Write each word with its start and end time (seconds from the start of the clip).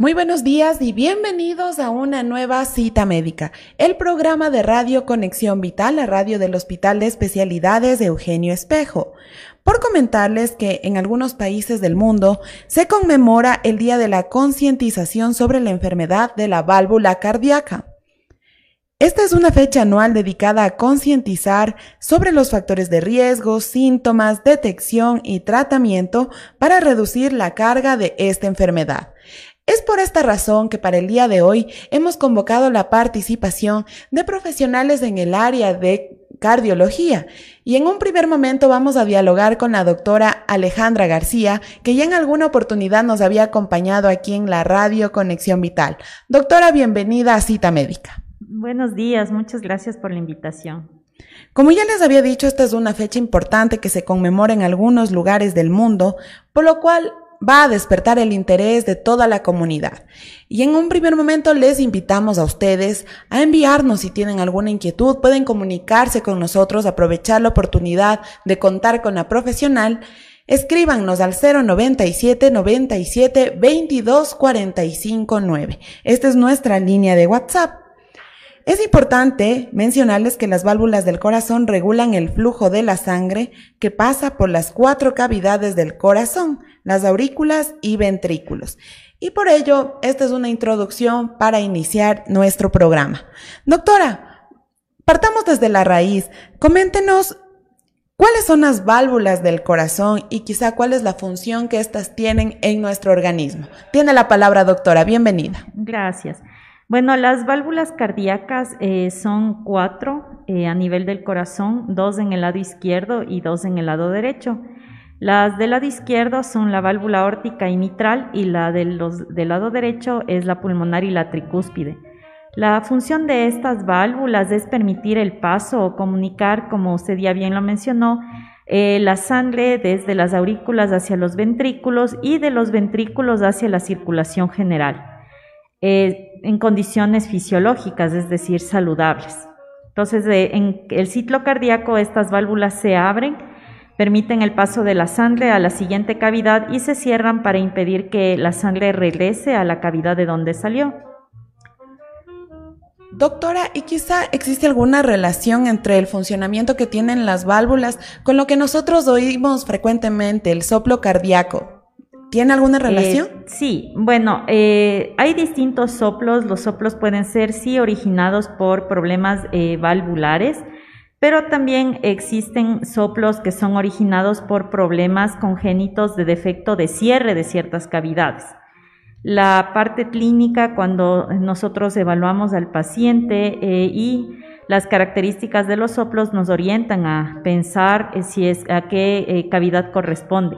Muy 0.00 0.14
buenos 0.14 0.42
días 0.42 0.78
y 0.80 0.94
bienvenidos 0.94 1.78
a 1.78 1.90
una 1.90 2.22
nueva 2.22 2.64
cita 2.64 3.04
médica, 3.04 3.52
el 3.76 3.96
programa 3.96 4.48
de 4.48 4.62
Radio 4.62 5.04
Conexión 5.04 5.60
Vital, 5.60 5.96
la 5.96 6.06
radio 6.06 6.38
del 6.38 6.54
Hospital 6.54 7.00
de 7.00 7.06
Especialidades 7.06 7.98
de 7.98 8.06
Eugenio 8.06 8.54
Espejo. 8.54 9.12
Por 9.62 9.78
comentarles 9.78 10.52
que 10.52 10.80
en 10.84 10.96
algunos 10.96 11.34
países 11.34 11.82
del 11.82 11.96
mundo 11.96 12.40
se 12.66 12.88
conmemora 12.88 13.60
el 13.62 13.76
Día 13.76 13.98
de 13.98 14.08
la 14.08 14.30
Concientización 14.30 15.34
sobre 15.34 15.60
la 15.60 15.68
enfermedad 15.68 16.34
de 16.34 16.48
la 16.48 16.62
válvula 16.62 17.16
cardíaca. 17.16 17.84
Esta 18.98 19.24
es 19.24 19.32
una 19.32 19.50
fecha 19.50 19.82
anual 19.82 20.12
dedicada 20.12 20.64
a 20.64 20.76
concientizar 20.76 21.76
sobre 21.98 22.32
los 22.32 22.50
factores 22.50 22.88
de 22.90 23.00
riesgo, 23.00 23.60
síntomas, 23.60 24.44
detección 24.44 25.20
y 25.24 25.40
tratamiento 25.40 26.30
para 26.58 26.80
reducir 26.80 27.32
la 27.32 27.54
carga 27.54 27.96
de 27.96 28.14
esta 28.18 28.46
enfermedad. 28.46 29.14
Es 29.72 29.82
por 29.82 30.00
esta 30.00 30.24
razón 30.24 30.68
que 30.68 30.78
para 30.78 30.98
el 30.98 31.06
día 31.06 31.28
de 31.28 31.42
hoy 31.42 31.68
hemos 31.92 32.16
convocado 32.16 32.70
la 32.70 32.90
participación 32.90 33.86
de 34.10 34.24
profesionales 34.24 35.00
en 35.00 35.16
el 35.16 35.32
área 35.32 35.74
de 35.74 36.18
cardiología 36.40 37.28
y 37.62 37.76
en 37.76 37.86
un 37.86 38.00
primer 38.00 38.26
momento 38.26 38.68
vamos 38.68 38.96
a 38.96 39.04
dialogar 39.04 39.58
con 39.58 39.70
la 39.70 39.84
doctora 39.84 40.30
Alejandra 40.48 41.06
García, 41.06 41.62
que 41.84 41.94
ya 41.94 42.02
en 42.02 42.14
alguna 42.14 42.46
oportunidad 42.46 43.04
nos 43.04 43.20
había 43.20 43.44
acompañado 43.44 44.08
aquí 44.08 44.34
en 44.34 44.50
la 44.50 44.64
radio 44.64 45.12
Conexión 45.12 45.60
Vital. 45.60 45.98
Doctora, 46.28 46.72
bienvenida 46.72 47.36
a 47.36 47.40
Cita 47.40 47.70
Médica. 47.70 48.24
Buenos 48.40 48.96
días, 48.96 49.30
muchas 49.30 49.60
gracias 49.60 49.96
por 49.96 50.10
la 50.10 50.18
invitación. 50.18 50.90
Como 51.52 51.70
ya 51.70 51.84
les 51.84 52.02
había 52.02 52.22
dicho, 52.22 52.48
esta 52.48 52.64
es 52.64 52.72
una 52.72 52.92
fecha 52.92 53.20
importante 53.20 53.78
que 53.78 53.88
se 53.88 54.04
conmemora 54.04 54.52
en 54.52 54.62
algunos 54.62 55.12
lugares 55.12 55.54
del 55.54 55.70
mundo, 55.70 56.16
por 56.52 56.64
lo 56.64 56.80
cual 56.80 57.12
va 57.46 57.64
a 57.64 57.68
despertar 57.68 58.18
el 58.18 58.32
interés 58.32 58.84
de 58.86 58.96
toda 58.96 59.26
la 59.26 59.42
comunidad. 59.42 60.04
Y 60.48 60.62
en 60.62 60.74
un 60.74 60.88
primer 60.88 61.16
momento 61.16 61.54
les 61.54 61.80
invitamos 61.80 62.38
a 62.38 62.44
ustedes 62.44 63.06
a 63.30 63.42
enviarnos 63.42 64.00
si 64.00 64.10
tienen 64.10 64.40
alguna 64.40 64.70
inquietud, 64.70 65.18
pueden 65.20 65.44
comunicarse 65.44 66.22
con 66.22 66.38
nosotros, 66.38 66.86
aprovechar 66.86 67.40
la 67.40 67.48
oportunidad 67.48 68.20
de 68.44 68.58
contar 68.58 69.02
con 69.02 69.14
la 69.14 69.28
profesional. 69.28 70.00
Escríbanos 70.46 71.20
al 71.20 71.34
097 71.34 72.50
97 72.50 73.56
22 73.56 74.34
45 74.34 75.40
9. 75.40 75.78
Esta 76.04 76.28
es 76.28 76.36
nuestra 76.36 76.80
línea 76.80 77.14
de 77.14 77.26
WhatsApp. 77.26 77.89
Es 78.70 78.80
importante 78.80 79.68
mencionarles 79.72 80.36
que 80.36 80.46
las 80.46 80.62
válvulas 80.62 81.04
del 81.04 81.18
corazón 81.18 81.66
regulan 81.66 82.14
el 82.14 82.28
flujo 82.28 82.70
de 82.70 82.84
la 82.84 82.96
sangre 82.96 83.50
que 83.80 83.90
pasa 83.90 84.36
por 84.36 84.48
las 84.48 84.70
cuatro 84.70 85.12
cavidades 85.12 85.74
del 85.74 85.96
corazón, 85.98 86.60
las 86.84 87.04
aurículas 87.04 87.74
y 87.82 87.96
ventrículos. 87.96 88.78
Y 89.18 89.32
por 89.32 89.48
ello, 89.48 89.98
esta 90.02 90.24
es 90.24 90.30
una 90.30 90.48
introducción 90.48 91.36
para 91.36 91.58
iniciar 91.58 92.22
nuestro 92.28 92.70
programa. 92.70 93.24
Doctora, 93.66 94.48
partamos 95.04 95.44
desde 95.46 95.68
la 95.68 95.82
raíz. 95.82 96.30
Coméntenos 96.60 97.38
cuáles 98.14 98.44
son 98.44 98.60
las 98.60 98.84
válvulas 98.84 99.42
del 99.42 99.64
corazón 99.64 100.26
y 100.30 100.44
quizá 100.44 100.76
cuál 100.76 100.92
es 100.92 101.02
la 101.02 101.14
función 101.14 101.66
que 101.66 101.80
éstas 101.80 102.14
tienen 102.14 102.56
en 102.62 102.80
nuestro 102.80 103.10
organismo. 103.10 103.66
Tiene 103.92 104.12
la 104.12 104.28
palabra, 104.28 104.62
doctora. 104.62 105.02
Bienvenida. 105.02 105.66
Gracias. 105.74 106.38
Bueno, 106.90 107.16
las 107.16 107.46
válvulas 107.46 107.92
cardíacas 107.92 108.76
eh, 108.80 109.12
son 109.12 109.62
cuatro 109.62 110.42
eh, 110.48 110.66
a 110.66 110.74
nivel 110.74 111.06
del 111.06 111.22
corazón, 111.22 111.94
dos 111.94 112.18
en 112.18 112.32
el 112.32 112.40
lado 112.40 112.58
izquierdo 112.58 113.22
y 113.22 113.40
dos 113.40 113.64
en 113.64 113.78
el 113.78 113.86
lado 113.86 114.10
derecho. 114.10 114.58
Las 115.20 115.56
del 115.56 115.70
lado 115.70 115.86
izquierdo 115.86 116.42
son 116.42 116.72
la 116.72 116.80
válvula 116.80 117.24
órtica 117.26 117.68
y 117.68 117.76
mitral 117.76 118.28
y 118.32 118.42
la 118.42 118.72
del 118.72 118.98
lado 118.98 119.70
derecho 119.70 120.24
es 120.26 120.46
la 120.46 120.60
pulmonar 120.60 121.04
y 121.04 121.10
la 121.10 121.30
tricúspide. 121.30 121.96
La 122.56 122.80
función 122.80 123.28
de 123.28 123.46
estas 123.46 123.86
válvulas 123.86 124.50
es 124.50 124.66
permitir 124.66 125.16
el 125.16 125.34
paso 125.34 125.84
o 125.84 125.94
comunicar, 125.94 126.68
como 126.68 126.92
usted 126.92 127.18
ya 127.18 127.32
bien 127.32 127.54
lo 127.54 127.60
mencionó, 127.60 128.20
eh, 128.66 128.98
la 129.00 129.14
sangre 129.14 129.78
desde 129.78 130.16
las 130.16 130.34
aurículas 130.34 130.90
hacia 130.90 131.16
los 131.16 131.36
ventrículos 131.36 132.18
y 132.20 132.38
de 132.38 132.50
los 132.50 132.72
ventrículos 132.72 133.42
hacia 133.42 133.68
la 133.68 133.78
circulación 133.78 134.50
general, 134.50 135.06
en 136.42 136.58
condiciones 136.58 137.28
fisiológicas, 137.28 138.12
es 138.12 138.28
decir, 138.28 138.60
saludables. 138.60 139.48
Entonces, 139.88 140.24
en 140.26 140.82
el 140.90 141.06
ciclo 141.06 141.44
cardíaco 141.44 141.98
estas 141.98 142.30
válvulas 142.30 142.80
se 142.80 142.96
abren 142.96 143.36
permiten 144.00 144.40
el 144.40 144.54
paso 144.54 144.82
de 144.82 144.94
la 144.94 145.06
sangre 145.06 145.50
a 145.50 145.58
la 145.58 145.68
siguiente 145.68 146.16
cavidad 146.16 146.70
y 146.70 146.80
se 146.80 146.94
cierran 146.94 147.42
para 147.42 147.58
impedir 147.58 148.08
que 148.08 148.38
la 148.38 148.52
sangre 148.52 148.92
regrese 148.92 149.54
a 149.56 149.62
la 149.62 149.78
cavidad 149.78 150.16
de 150.16 150.24
donde 150.24 150.54
salió. 150.54 150.94
Doctora, 153.12 153.64
¿y 153.74 153.82
quizá 153.82 154.24
existe 154.32 154.66
alguna 154.66 155.02
relación 155.02 155.66
entre 155.66 155.98
el 155.98 156.06
funcionamiento 156.06 156.76
que 156.76 156.86
tienen 156.86 157.26
las 157.26 157.44
válvulas 157.44 157.98
con 158.22 158.38
lo 158.38 158.46
que 158.46 158.56
nosotros 158.56 159.06
oímos 159.06 159.66
frecuentemente, 159.66 160.50
el 160.50 160.62
soplo 160.62 161.02
cardíaco? 161.02 161.79
¿Tiene 162.30 162.52
alguna 162.52 162.78
eh, 162.78 162.80
relación? 162.80 163.28
sí, 163.46 163.92
bueno, 163.96 164.44
eh, 164.46 165.14
hay 165.18 165.34
distintos 165.34 165.90
soplos. 165.90 166.44
Los 166.44 166.60
soplos 166.60 166.94
pueden 166.94 167.24
ser, 167.24 167.52
sí, 167.52 167.78
originados 167.78 168.48
por 168.48 168.88
problemas 168.88 169.46
eh, 169.52 169.76
valvulares 169.76 170.62
pero 171.22 171.48
también 171.48 171.98
existen 172.02 172.86
soplos 172.86 173.40
que 173.40 173.52
son 173.52 173.76
originados 173.76 174.40
por 174.40 174.70
problemas 174.70 175.36
congénitos 175.36 176.16
de 176.16 176.24
defecto 176.24 176.76
de 176.76 176.88
cierre 176.88 177.34
de 177.34 177.44
ciertas 177.44 177.86
cavidades. 177.86 178.46
La 179.22 179.72
parte 179.74 180.08
clínica, 180.08 180.74
cuando 180.74 181.28
nosotros 181.30 181.94
evaluamos 181.98 182.54
al 182.54 182.70
paciente 182.70 183.58
y 183.60 184.30
las 184.66 184.86
características 184.86 185.68
de 185.68 185.76
los 185.76 185.90
soplos 185.90 186.32
nos 186.32 186.48
orientan 186.48 187.04
a 187.04 187.42
pensar 187.44 188.12
si 188.22 188.48
es 188.48 188.64
a 188.70 188.88
qué 188.88 189.46
cavidad 189.50 189.92
corresponde 189.92 190.56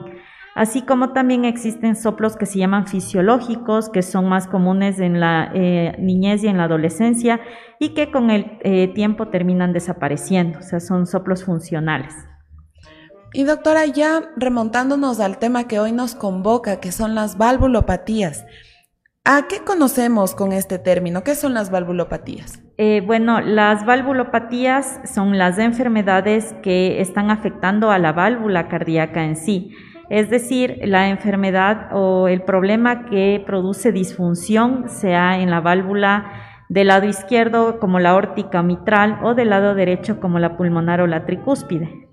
así 0.55 0.83
como 0.83 1.13
también 1.13 1.45
existen 1.45 1.95
soplos 1.95 2.35
que 2.35 2.45
se 2.45 2.59
llaman 2.59 2.87
fisiológicos, 2.87 3.89
que 3.89 4.01
son 4.01 4.27
más 4.27 4.47
comunes 4.47 4.99
en 4.99 5.19
la 5.19 5.51
eh, 5.53 5.95
niñez 5.99 6.43
y 6.43 6.47
en 6.47 6.57
la 6.57 6.65
adolescencia 6.65 7.39
y 7.79 7.89
que 7.89 8.11
con 8.11 8.29
el 8.29 8.57
eh, 8.61 8.87
tiempo 8.93 9.29
terminan 9.29 9.73
desapareciendo, 9.73 10.59
o 10.59 10.61
sea, 10.61 10.79
son 10.79 11.07
soplos 11.07 11.43
funcionales. 11.43 12.13
Y 13.35 13.45
doctora, 13.45 13.85
ya 13.87 14.29
remontándonos 14.37 15.19
al 15.19 15.39
tema 15.39 15.67
que 15.67 15.79
hoy 15.79 15.91
nos 15.91 16.13
convoca, 16.13 16.79
que 16.79 16.91
son 16.91 17.15
las 17.15 17.35
valvulopatías, 17.35 18.45
¿a 19.25 19.47
qué 19.47 19.63
conocemos 19.63 20.35
con 20.35 20.51
este 20.51 20.77
término? 20.77 21.23
¿Qué 21.23 21.33
son 21.33 21.55
las 21.55 21.71
valvulopatías? 21.71 22.61
Eh, 22.77 23.01
bueno, 23.03 23.41
las 23.41 23.87
valvulopatías 23.87 24.99
son 25.11 25.39
las 25.39 25.57
enfermedades 25.57 26.53
que 26.61 27.01
están 27.01 27.31
afectando 27.31 27.89
a 27.89 27.97
la 27.97 28.13
válvula 28.13 28.67
cardíaca 28.67 29.23
en 29.23 29.35
sí 29.35 29.71
es 30.09 30.29
decir, 30.29 30.79
la 30.83 31.09
enfermedad 31.09 31.89
o 31.93 32.27
el 32.27 32.41
problema 32.41 33.05
que 33.05 33.43
produce 33.45 33.91
disfunción, 33.91 34.89
sea 34.89 35.39
en 35.39 35.49
la 35.49 35.61
válvula 35.61 36.31
del 36.69 36.87
lado 36.87 37.05
izquierdo 37.05 37.79
como 37.79 37.99
la 37.99 38.15
órtica 38.15 38.63
mitral 38.63 39.19
o 39.23 39.35
del 39.35 39.49
lado 39.49 39.75
derecho 39.75 40.19
como 40.19 40.39
la 40.39 40.57
pulmonar 40.57 41.01
o 41.01 41.07
la 41.07 41.25
tricúspide. 41.25 42.09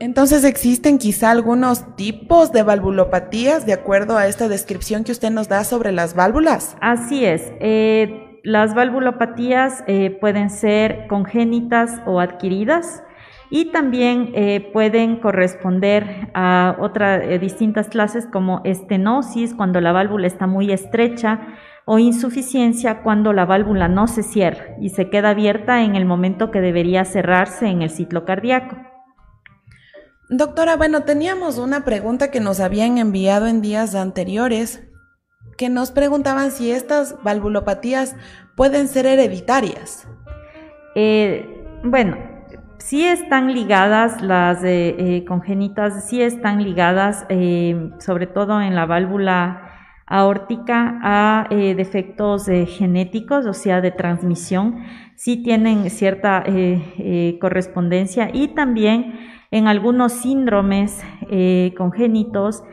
Entonces 0.00 0.44
existen 0.44 0.98
quizá 0.98 1.30
algunos 1.30 1.96
tipos 1.96 2.52
de 2.52 2.62
valvulopatías 2.62 3.64
de 3.64 3.72
acuerdo 3.72 4.16
a 4.16 4.26
esta 4.26 4.48
descripción 4.48 5.04
que 5.04 5.12
usted 5.12 5.30
nos 5.30 5.48
da 5.48 5.64
sobre 5.64 5.92
las 5.92 6.14
válvulas. 6.14 6.76
Así 6.80 7.24
es. 7.24 7.52
Eh, 7.60 8.40
las 8.42 8.74
valvulopatías 8.74 9.84
eh, 9.86 10.10
pueden 10.20 10.50
ser 10.50 11.06
congénitas 11.08 12.02
o 12.06 12.20
adquiridas 12.20 13.02
y 13.54 13.66
también 13.66 14.32
eh, 14.34 14.68
pueden 14.72 15.20
corresponder 15.20 16.28
a 16.34 16.74
otras 16.80 17.22
eh, 17.22 17.38
distintas 17.38 17.86
clases 17.86 18.26
como 18.26 18.60
estenosis, 18.64 19.54
cuando 19.54 19.80
la 19.80 19.92
válvula 19.92 20.26
está 20.26 20.48
muy 20.48 20.72
estrecha, 20.72 21.40
o 21.84 22.00
insuficiencia 22.00 23.04
cuando 23.04 23.32
la 23.32 23.44
válvula 23.44 23.86
no 23.86 24.08
se 24.08 24.24
cierra 24.24 24.74
y 24.80 24.88
se 24.88 25.08
queda 25.08 25.30
abierta 25.30 25.84
en 25.84 25.94
el 25.94 26.04
momento 26.04 26.50
que 26.50 26.60
debería 26.60 27.04
cerrarse 27.04 27.68
en 27.68 27.82
el 27.82 27.90
ciclo 27.90 28.24
cardíaco. 28.24 28.76
Doctora, 30.28 30.76
bueno, 30.76 31.04
teníamos 31.04 31.58
una 31.58 31.84
pregunta 31.84 32.32
que 32.32 32.40
nos 32.40 32.58
habían 32.58 32.98
enviado 32.98 33.46
en 33.46 33.62
días 33.62 33.94
anteriores, 33.94 34.82
que 35.56 35.68
nos 35.68 35.92
preguntaban 35.92 36.50
si 36.50 36.72
estas 36.72 37.22
valvulopatías 37.22 38.16
pueden 38.56 38.88
ser 38.88 39.06
hereditarias. 39.06 40.08
Eh, 40.96 41.64
bueno, 41.84 42.33
sí 42.84 43.02
están 43.02 43.54
ligadas 43.54 44.20
las 44.20 44.62
eh, 44.62 44.94
eh, 44.98 45.24
congénitas, 45.24 46.06
sí 46.06 46.20
están 46.20 46.62
ligadas 46.62 47.26
sobre 47.98 48.26
todo 48.26 48.60
en 48.60 48.74
la 48.74 48.84
válvula 48.84 49.70
aórtica 50.06 51.00
a 51.02 51.48
defectos 51.48 52.44
genéticos, 52.44 53.46
o 53.46 53.54
sea, 53.54 53.80
de 53.80 53.90
transmisión, 53.90 54.84
sí 55.16 55.42
tienen 55.42 55.88
cierta 55.88 56.44
correspondencia 57.40 58.28
y 58.30 58.48
también 58.48 59.18
en 59.50 59.66
algunos 59.66 60.12
síndromes 60.12 61.02
congénitos 61.74 62.64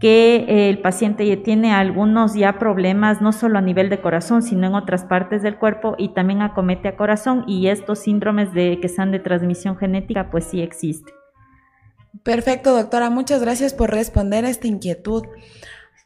que 0.00 0.36
eh, 0.36 0.68
el 0.70 0.80
paciente 0.80 1.36
tiene 1.36 1.72
algunos 1.72 2.34
ya 2.34 2.58
problemas, 2.58 3.22
no 3.22 3.32
solo 3.32 3.58
a 3.58 3.62
nivel 3.62 3.90
de 3.90 4.00
corazón, 4.00 4.42
sino 4.42 4.66
en 4.66 4.74
otras 4.74 5.04
partes 5.04 5.42
del 5.42 5.56
cuerpo 5.56 5.94
y 5.98 6.14
también 6.14 6.42
acomete 6.42 6.88
a 6.88 6.96
corazón 6.96 7.44
y 7.46 7.68
estos 7.68 8.00
síndromes 8.00 8.52
de, 8.52 8.78
que 8.80 8.88
sean 8.88 9.12
de 9.12 9.20
transmisión 9.20 9.76
genética, 9.76 10.30
pues 10.30 10.44
sí 10.44 10.60
existen. 10.60 11.14
Perfecto, 12.22 12.74
doctora. 12.74 13.10
Muchas 13.10 13.42
gracias 13.42 13.74
por 13.74 13.90
responder 13.90 14.44
a 14.44 14.50
esta 14.50 14.66
inquietud. 14.66 15.24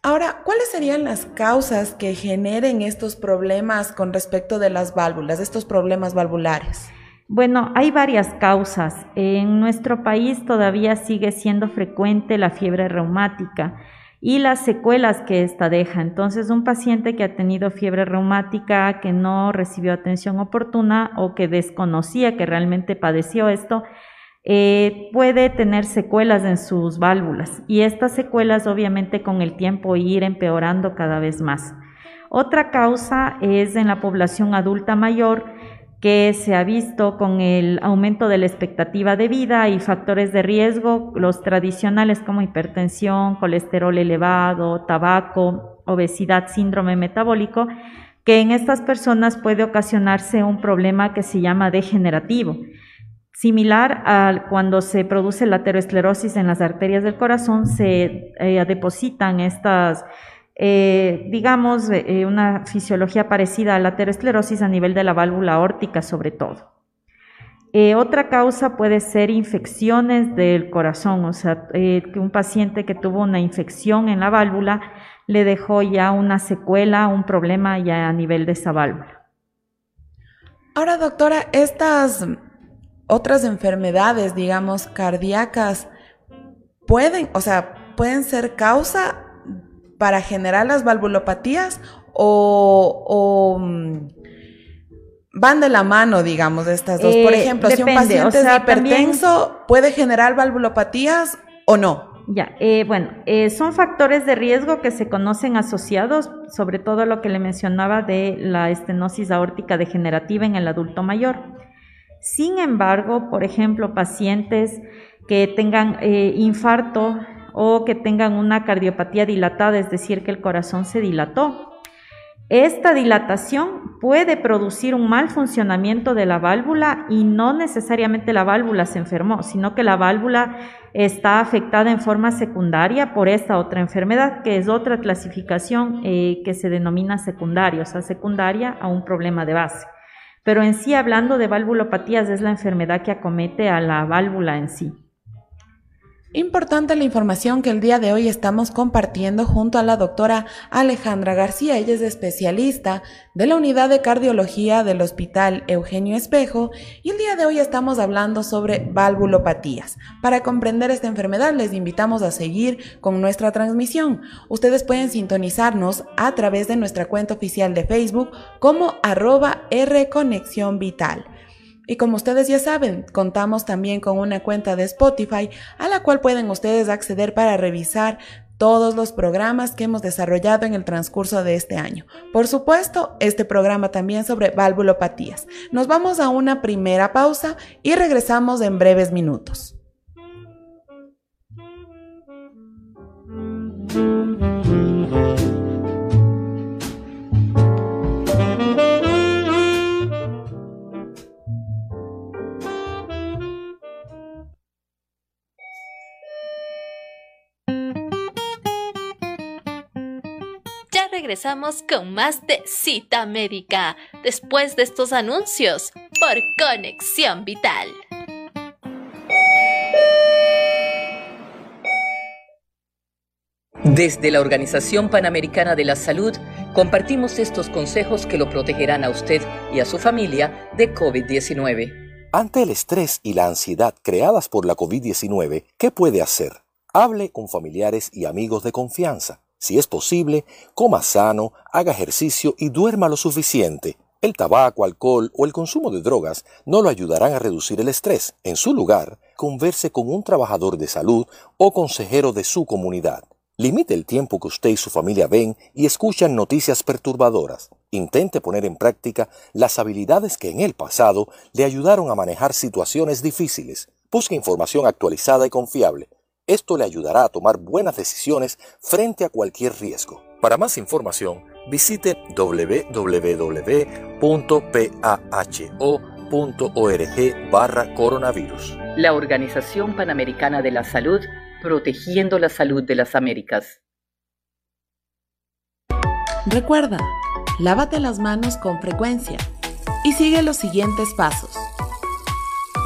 Ahora, 0.03 0.43
¿cuáles 0.45 0.71
serían 0.71 1.05
las 1.05 1.27
causas 1.27 1.95
que 1.95 2.15
generen 2.15 2.83
estos 2.83 3.17
problemas 3.17 3.93
con 3.93 4.13
respecto 4.13 4.59
de 4.59 4.71
las 4.71 4.95
válvulas, 4.95 5.41
estos 5.41 5.65
problemas 5.65 6.15
valvulares? 6.15 6.89
Bueno, 7.31 7.73
hay 7.75 7.91
varias 7.91 8.33
causas. 8.41 9.07
En 9.15 9.61
nuestro 9.61 10.03
país 10.03 10.47
todavía 10.47 10.97
sigue 10.97 11.31
siendo 11.31 11.69
frecuente 11.69 12.39
la 12.39 12.49
fiebre 12.49 12.89
reumática 12.89 13.77
y 14.19 14.39
las 14.39 14.65
secuelas 14.65 15.21
que 15.27 15.43
ésta 15.43 15.69
deja. 15.69 16.01
Entonces, 16.01 16.49
un 16.49 16.65
paciente 16.65 17.17
que 17.17 17.25
ha 17.25 17.37
tenido 17.37 17.71
fiebre 17.71 18.07
reumática, 18.07 19.01
que 19.01 19.13
no 19.13 19.53
recibió 19.53 19.93
atención 19.93 20.41
oportuna 20.41 21.11
o 21.19 21.35
que 21.35 21.49
desconocía 21.49 22.39
que 22.39 22.47
realmente 22.47 22.97
padeció 22.97 23.51
esto, 23.51 23.83
eh, 24.45 25.11
puede 25.13 25.51
tener 25.51 25.85
secuelas 25.85 26.45
en 26.45 26.57
sus 26.57 26.99
válvulas 26.99 27.63
y 27.67 27.83
estas 27.83 28.13
secuelas 28.13 28.67
obviamente 28.67 29.23
con 29.23 29.43
el 29.43 29.59
tiempo 29.59 29.97
ir 29.97 30.23
empeorando 30.23 30.95
cada 30.95 31.19
vez 31.19 31.43
más. 31.43 31.75
Otra 32.31 32.71
causa 32.71 33.37
es 33.43 33.77
en 33.77 33.89
la 33.89 34.01
población 34.01 34.55
adulta 34.55 34.97
mayor 34.97 35.58
que 36.01 36.33
se 36.33 36.55
ha 36.55 36.63
visto 36.63 37.19
con 37.19 37.41
el 37.41 37.81
aumento 37.83 38.29
de 38.29 38.39
la 38.39 38.47
expectativa 38.47 39.17
de 39.17 39.29
vida 39.29 39.69
y 39.69 39.81
factores 39.81 40.33
de 40.33 40.43
riesgo, 40.43 41.13
los 41.17 41.43
tradicionales 41.43 42.21
como 42.21 42.41
hipertensión, 42.41 43.35
colesterol 43.37 43.99
elevado, 43.99 44.85
tabaco, 44.87 45.83
obesidad, 45.87 46.47
síndrome 46.49 46.95
metabólico, 46.95 47.67
que 48.25 48.41
en 48.41 48.53
estas 48.53 48.81
personas 48.81 49.37
puede 49.37 49.65
ocasionarse 49.65 50.45
un 50.45 50.61
problema 50.61 51.15
que 51.15 51.23
se 51.23 51.41
llama 51.41 51.71
degenerativo, 51.71 52.57
similar 53.33 54.03
a 54.05 54.47
cuando 54.51 54.83
se 54.83 55.05
produce 55.05 55.47
la 55.47 55.57
aterosclerosis 55.57 56.37
en 56.37 56.47
las 56.47 56.61
arterias 56.61 57.03
del 57.03 57.17
corazón, 57.17 57.67
se 57.67 58.33
eh, 58.39 58.65
depositan 58.67 59.41
estas 59.41 60.05
eh, 60.61 61.29
digamos, 61.31 61.89
eh, 61.89 62.27
una 62.27 62.67
fisiología 62.67 63.29
parecida 63.29 63.77
a 63.77 63.79
la 63.79 63.91
aterosclerosis 63.91 64.61
a 64.61 64.69
nivel 64.69 64.93
de 64.93 65.05
la 65.05 65.13
válvula 65.13 65.55
aórtica 65.55 66.03
sobre 66.03 66.33
todo. 66.33 66.73
Eh, 67.73 67.95
otra 67.95 68.29
causa 68.29 68.77
puede 68.77 68.99
ser 68.99 69.31
infecciones 69.31 70.35
del 70.35 70.69
corazón, 70.71 71.25
o 71.27 71.33
sea, 71.33 71.69
que 71.73 72.13
un 72.17 72.31
paciente 72.31 72.85
que 72.85 72.97
tuvo 72.97 73.21
una 73.21 73.39
infección 73.39 74.09
en 74.09 74.19
la 74.19 74.31
válvula 74.31 74.81
le 75.29 75.45
dejó 75.45 75.83
ya 75.83 76.11
una 76.11 76.41
secuela, 76.41 77.07
un 77.07 77.25
problema 77.25 77.79
ya 77.79 78.09
a 78.09 78.13
nivel 78.13 78.45
de 78.45 78.53
esa 78.53 78.73
válvula. 78.73 79.27
Ahora, 80.75 80.97
doctora, 80.97 81.47
estas 81.53 82.27
otras 83.07 83.45
enfermedades, 83.45 84.35
digamos, 84.35 84.89
cardíacas, 84.89 85.89
pueden, 86.87 87.29
o 87.35 87.41
sea, 87.41 87.95
pueden 87.97 88.25
ser 88.25 88.57
causa 88.57 89.28
para 89.99 90.23
generar 90.23 90.67
las 90.67 90.85
valvulopatías 90.85 91.81
o, 92.15 93.59
mm, 93.61 94.09
van 95.35 95.61
de 95.61 95.69
la 95.69 95.83
mano, 95.83 96.23
digamos, 96.23 96.67
estas 96.67 97.01
dos? 97.01 97.15
Por 97.17 97.35
eh, 97.35 97.43
ejemplo, 97.43 97.71
si 97.71 97.83
un 97.83 97.95
paciente 97.95 98.41
es 98.41 98.57
hipertenso, 98.57 99.65
¿puede 99.69 99.93
generar 99.93 100.35
valvulopatías 100.35 101.39
o 101.67 101.77
no? 101.77 102.09
Ya, 102.31 102.57
eh, 102.61 102.85
bueno, 102.87 103.09
eh, 103.25 103.49
son 103.49 103.73
factores 103.73 104.27
de 104.27 104.35
riesgo 104.35 104.83
que 104.83 104.91
se 104.91 105.09
conocen 105.09 105.57
asociados, 105.57 106.31
sobre 106.55 106.79
todo 106.79 107.07
lo 107.07 107.23
que 107.23 107.31
le 107.31 107.39
mencionaba 107.39 108.03
de 108.03 108.37
la 108.39 108.71
estenosis 108.71 109.31
aórtica 109.31 109.79
degenerativa 109.79 110.45
en 110.45 110.55
el 110.55 110.69
adulto 110.69 111.03
mayor. 111.03 111.39
Sin 112.21 112.59
embargo, 112.59 113.31
por 113.31 113.45
ejemplo, 113.45 113.95
pacientes 113.95 114.79
que 115.27 115.47
tengan 115.57 115.99
infarto 116.03 117.19
o 117.61 117.85
que 117.85 117.97
tengan 117.97 118.35
una 118.35 118.65
cardiopatía 118.65 119.27
dilatada, 119.27 119.81
es 119.81 119.91
decir, 119.91 120.23
que 120.23 120.31
el 120.31 120.41
corazón 120.41 120.85
se 120.85 121.01
dilató. 121.01 121.73
Esta 122.49 122.95
dilatación 122.95 123.99
puede 124.01 124.37
producir 124.37 124.95
un 124.95 125.09
mal 125.09 125.29
funcionamiento 125.29 126.15
de 126.15 126.25
la 126.25 126.39
válvula 126.39 127.07
y 127.09 127.25
no 127.25 127.53
necesariamente 127.53 128.33
la 128.33 128.45
válvula 128.45 128.87
se 128.87 129.01
enfermó, 129.01 129.43
sino 129.43 129.75
que 129.75 129.83
la 129.83 129.97
válvula 129.97 130.57
está 130.95 131.41
afectada 131.41 131.91
en 131.91 132.01
forma 132.01 132.31
secundaria 132.31 133.13
por 133.13 133.29
esta 133.29 133.59
otra 133.59 133.81
enfermedad, 133.81 134.43
que 134.45 134.57
es 134.57 134.69
otra 134.69 135.01
clasificación 135.01 136.03
eh, 136.05 136.43
que 136.45 136.55
se 136.55 136.71
denomina 136.71 137.19
secundaria, 137.19 137.83
o 137.83 137.87
sea, 137.87 138.03
secundaria 138.03 138.77
a 138.81 138.87
un 138.87 139.05
problema 139.05 139.45
de 139.45 139.55
base. 139.55 139.85
Pero 140.45 140.63
en 140.63 140.75
sí, 140.75 140.95
hablando 140.95 141.39
de 141.39 141.49
valvulopatías, 141.49 142.29
es 142.29 142.41
la 142.41 142.51
enfermedad 142.51 143.03
que 143.03 143.11
acomete 143.11 143.69
a 143.69 143.81
la 143.81 144.05
válvula 144.05 144.59
en 144.59 144.69
sí. 144.69 145.08
Importante 146.35 146.95
la 146.95 147.05
información 147.05 147.63
que 147.63 147.71
el 147.71 147.81
día 147.81 147.99
de 147.99 148.13
hoy 148.13 148.29
estamos 148.29 148.71
compartiendo 148.71 149.47
junto 149.47 149.79
a 149.79 149.83
la 149.83 149.97
doctora 149.97 150.45
Alejandra 150.71 151.33
García. 151.33 151.79
Ella 151.79 151.95
es 151.95 152.03
especialista 152.03 153.03
de 153.33 153.47
la 153.47 153.57
unidad 153.57 153.89
de 153.89 154.03
cardiología 154.03 154.85
del 154.85 155.01
Hospital 155.01 155.65
Eugenio 155.69 156.15
Espejo 156.17 156.71
y 157.03 157.13
el 157.13 157.17
día 157.17 157.35
de 157.35 157.47
hoy 157.47 157.59
estamos 157.59 157.99
hablando 157.99 158.43
sobre 158.43 158.87
valvulopatías. 158.93 159.97
Para 160.21 160.43
comprender 160.43 160.91
esta 160.91 161.07
enfermedad 161.07 161.55
les 161.55 161.73
invitamos 161.73 162.21
a 162.21 162.31
seguir 162.31 163.01
con 163.01 163.23
nuestra 163.23 163.51
transmisión. 163.51 164.21
Ustedes 164.51 164.85
pueden 164.85 165.09
sintonizarnos 165.09 166.05
a 166.19 166.35
través 166.35 166.69
de 166.69 166.77
nuestra 166.77 167.07
cuenta 167.07 167.33
oficial 167.33 167.73
de 167.73 167.87
Facebook 167.87 168.33
como 168.59 168.97
arroba 169.03 169.63
R 169.71 170.11
Vital. 170.75 171.25
Y 171.89 171.97
como 171.97 172.17
ustedes 172.17 172.47
ya 172.49 172.59
saben, 172.59 173.07
contamos 173.13 173.65
también 173.65 174.01
con 174.01 174.19
una 174.19 174.41
cuenta 174.41 174.77
de 174.77 174.85
Spotify 174.85 175.49
a 175.79 175.89
la 175.89 176.03
cual 176.03 176.21
pueden 176.21 176.51
ustedes 176.51 176.91
acceder 176.91 177.33
para 177.33 177.57
revisar 177.57 178.19
todos 178.59 178.95
los 178.95 179.13
programas 179.13 179.71
que 179.71 179.85
hemos 179.85 180.03
desarrollado 180.03 180.67
en 180.67 180.75
el 180.75 180.85
transcurso 180.85 181.43
de 181.45 181.55
este 181.55 181.77
año. 181.77 182.05
Por 182.31 182.47
supuesto, 182.47 183.17
este 183.21 183.47
programa 183.47 183.91
también 183.91 184.25
sobre 184.25 184.51
valvulopatías. 184.51 185.47
Nos 185.73 185.87
vamos 185.87 186.21
a 186.21 186.29
una 186.29 186.61
primera 186.61 187.15
pausa 187.15 187.57
y 187.83 187.95
regresamos 187.95 188.61
en 188.61 188.79
breves 188.79 189.11
minutos. 189.11 189.78
Regresamos 211.29 211.85
con 211.87 212.15
más 212.15 212.47
de 212.47 212.63
Cita 212.65 213.27
Médica 213.27 213.99
después 214.23 214.77
de 214.77 214.83
estos 214.83 215.13
anuncios 215.13 215.93
por 215.93 216.39
Conexión 216.57 217.45
Vital. 217.45 217.89
Desde 223.85 224.31
la 224.31 224.41
Organización 224.41 225.11
Panamericana 225.11 225.77
de 225.77 225.85
la 225.85 225.97
Salud 225.97 226.35
compartimos 226.75 227.39
estos 227.39 227.69
consejos 227.69 228.25
que 228.25 228.39
lo 228.39 228.49
protegerán 228.49 229.05
a 229.05 229.11
usted 229.11 229.43
y 229.71 229.81
a 229.81 229.85
su 229.85 229.99
familia 229.99 230.71
de 230.79 230.95
COVID-19. 230.95 232.31
Ante 232.33 232.63
el 232.63 232.71
estrés 232.71 233.21
y 233.23 233.35
la 233.35 233.49
ansiedad 233.49 233.95
creadas 234.01 234.49
por 234.49 234.65
la 234.65 234.75
COVID-19, 234.75 235.65
¿qué 235.77 235.91
puede 235.91 236.23
hacer? 236.23 236.63
Hable 236.95 237.31
con 237.33 237.49
familiares 237.49 238.09
y 238.15 238.25
amigos 238.25 238.63
de 238.63 238.73
confianza 238.73 239.43
Si 239.59 239.79
es 239.79 239.87
posible, 239.87 240.45
coma 240.75 241.03
sano, 241.03 241.53
haga 241.73 241.93
ejercicio 241.93 242.55
y 242.59 242.69
duerma 242.71 243.09
lo 243.09 243.17
suficiente. 243.17 243.99
El 244.21 244.35
tabaco, 244.35 244.85
alcohol 244.85 245.31
o 245.37 245.47
el 245.47 245.53
consumo 245.53 245.91
de 245.91 246.03
drogas 246.03 246.45
no 246.65 246.83
lo 246.83 246.89
ayudarán 246.89 247.33
a 247.33 247.39
reducir 247.39 247.81
el 247.81 247.89
estrés. 247.89 248.35
En 248.43 248.57
su 248.57 248.75
lugar, 248.75 249.19
converse 249.37 249.93
con 249.93 250.13
un 250.13 250.23
trabajador 250.23 250.77
de 250.77 250.89
salud 250.89 251.27
o 251.57 251.73
consejero 251.73 252.33
de 252.33 252.45
su 252.45 252.67
comunidad. 252.67 253.25
Limite 253.57 253.95
el 253.95 254.07
tiempo 254.07 254.39
que 254.39 254.47
usted 254.47 254.71
y 254.71 254.77
su 254.77 254.91
familia 254.91 255.27
ven 255.27 255.57
y 255.75 255.87
escuchan 255.87 256.37
noticias 256.37 256.85
perturbadoras. 256.85 257.71
Intente 257.91 258.41
poner 258.41 258.65
en 258.65 258.77
práctica 258.77 259.29
las 259.53 259.81
habilidades 259.81 260.37
que 260.37 260.51
en 260.51 260.61
el 260.61 260.75
pasado 260.75 261.29
le 261.53 261.65
ayudaron 261.65 262.11
a 262.11 262.15
manejar 262.15 262.55
situaciones 262.55 263.23
difíciles. 263.23 263.89
Busque 264.11 264.37
información 264.37 264.87
actualizada 264.87 265.47
y 265.47 265.51
confiable. 265.51 266.09
Esto 266.49 266.77
le 266.79 266.85
ayudará 266.85 267.25
a 267.25 267.29
tomar 267.29 267.59
buenas 267.59 267.97
decisiones 267.97 268.59
frente 268.81 269.27
a 269.27 269.29
cualquier 269.29 269.75
riesgo. 269.79 270.25
Para 270.41 270.57
más 270.57 270.79
información, 270.79 271.45
visite 271.71 272.17
www.paho.org 272.35 272.91
barra 277.51 277.95
coronavirus. 277.95 278.79
La 278.97 279.13
Organización 279.13 279.95
Panamericana 279.95 280.63
de 280.63 280.71
la 280.71 280.85
Salud 280.85 281.21
protegiendo 281.61 282.39
la 282.39 282.49
salud 282.49 282.83
de 282.83 282.95
las 282.95 283.15
Américas. 283.15 283.83
Recuerda, 286.47 286.97
lávate 287.59 288.01
las 288.01 288.19
manos 288.19 288.57
con 288.57 288.81
frecuencia 288.81 289.37
y 290.03 290.15
sigue 290.15 290.41
los 290.43 290.57
siguientes 290.57 291.13
pasos. 291.15 291.51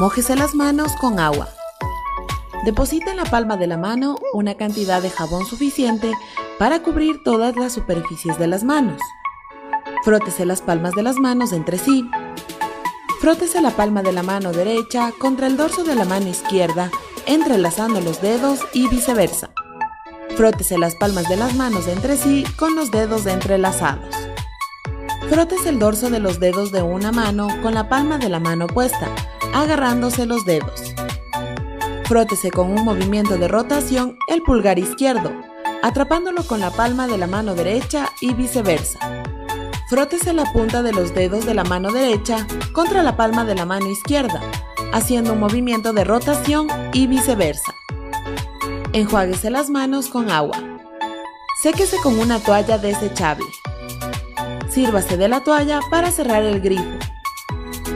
Mójese 0.01 0.35
las 0.35 0.53
manos 0.57 0.91
con 1.01 1.21
agua. 1.21 1.49
Deposita 2.65 3.11
en 3.11 3.17
la 3.17 3.25
palma 3.25 3.57
de 3.57 3.67
la 3.67 3.77
mano 3.77 4.17
una 4.33 4.55
cantidad 4.55 5.03
de 5.03 5.11
jabón 5.11 5.45
suficiente 5.47 6.13
para 6.61 6.81
cubrir 6.81 7.23
todas 7.25 7.57
las 7.57 7.73
superficies 7.73 8.39
de 8.39 8.47
las 8.47 8.63
manos. 8.63 9.01
Frótese 10.05 10.47
las 10.47 10.63
palmas 10.63 10.93
de 10.95 11.03
las 11.03 11.17
manos 11.17 11.53
entre 11.53 11.77
sí. 11.77 12.09
Frótese 13.21 13.61
la 13.61 13.71
palma 13.71 14.03
de 14.03 14.13
la 14.13 14.23
mano 14.23 14.53
derecha 14.53 15.13
contra 15.19 15.49
el 15.49 15.57
dorso 15.57 15.83
de 15.83 15.97
la 15.97 16.05
mano 16.05 16.29
izquierda 16.29 16.91
entrelazando 17.27 18.01
los 18.01 18.23
dedos 18.23 18.61
y 18.73 18.89
viceversa. 18.89 19.51
Frótese 20.37 20.79
las 20.79 20.95
palmas 20.95 21.29
de 21.29 21.37
las 21.37 21.55
manos 21.55 21.89
entre 21.89 22.17
sí 22.17 22.45
con 22.57 22.77
los 22.77 22.91
dedos 22.91 23.27
entrelazados. 23.27 24.15
Frótese 25.29 25.69
el 25.69 25.79
dorso 25.79 26.11
de 26.11 26.21
los 26.21 26.39
dedos 26.39 26.71
de 26.71 26.83
una 26.83 27.11
mano 27.11 27.49
con 27.63 27.75
la 27.75 27.89
palma 27.89 28.19
de 28.19 28.29
la 28.29 28.39
mano 28.39 28.67
opuesta, 28.67 29.09
agarrándose 29.53 30.27
los 30.27 30.45
dedos. 30.45 30.92
Frótese 32.05 32.51
con 32.51 32.71
un 32.71 32.85
movimiento 32.85 33.39
de 33.39 33.49
rotación 33.49 34.19
el 34.29 34.43
pulgar 34.43 34.79
izquierdo, 34.79 35.33
atrapándolo 35.83 36.45
con 36.47 36.61
la 36.61 36.71
palma 36.71 37.07
de 37.07 37.17
la 37.17 37.27
mano 37.27 37.55
derecha 37.55 38.11
y 38.21 38.35
viceversa. 38.35 38.99
Frótese 39.89 40.33
la 40.33 40.45
punta 40.53 40.83
de 40.83 40.93
los 40.93 41.15
dedos 41.15 41.47
de 41.47 41.55
la 41.55 41.65
mano 41.65 41.93
derecha 41.93 42.47
contra 42.73 43.03
la 43.03 43.17
palma 43.17 43.45
de 43.45 43.55
la 43.55 43.67
mano 43.67 43.89
izquierda, 43.91 44.41
haciendo 44.93 45.33
un 45.33 45.41
movimiento 45.41 45.93
de 45.93 46.05
rotación 46.05 46.69
y 46.93 47.07
viceversa. 47.07 47.75
Enjuáguese 48.93 49.51
las 49.51 49.71
manos 49.71 50.09
con 50.09 50.31
agua. 50.31 50.59
Séquese 51.63 51.97
con 52.03 52.19
una 52.19 52.41
toalla 52.41 52.79
desechable. 52.79 53.47
Sírvase 54.69 55.17
de 55.17 55.29
la 55.29 55.45
toalla 55.45 55.81
para 55.91 56.11
cerrar 56.11 56.43
el 56.43 56.61
grifo. 56.61 56.99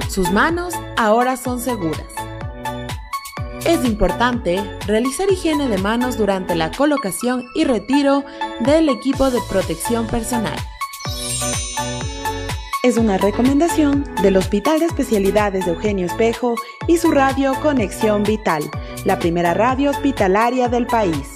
Sus 0.09 0.31
manos 0.31 0.73
ahora 0.97 1.37
son 1.37 1.61
seguras. 1.61 2.15
Es 3.66 3.85
importante 3.85 4.62
realizar 4.87 5.30
higiene 5.30 5.68
de 5.68 5.78
manos 5.78 6.16
durante 6.16 6.54
la 6.54 6.70
colocación 6.70 7.44
y 7.54 7.64
retiro 7.64 8.25
del 8.61 8.88
equipo 8.88 9.30
de 9.30 9.40
protección 9.50 10.06
personal 10.06 10.56
es 12.87 12.99
una 12.99 13.18
recomendación 13.18 14.04
del 14.23 14.37
Hospital 14.37 14.78
de 14.78 14.87
Especialidades 14.87 15.64
de 15.66 15.73
Eugenio 15.73 16.06
Espejo 16.06 16.54
y 16.87 16.99
su 16.99 17.11
radio 17.11 17.52
Conexión 17.61 18.23
Vital, 18.23 18.62
la 19.04 19.18
primera 19.18 19.54
radio 19.54 19.90
hospitalaria 19.90 20.68
del 20.68 20.87
país. 20.87 21.36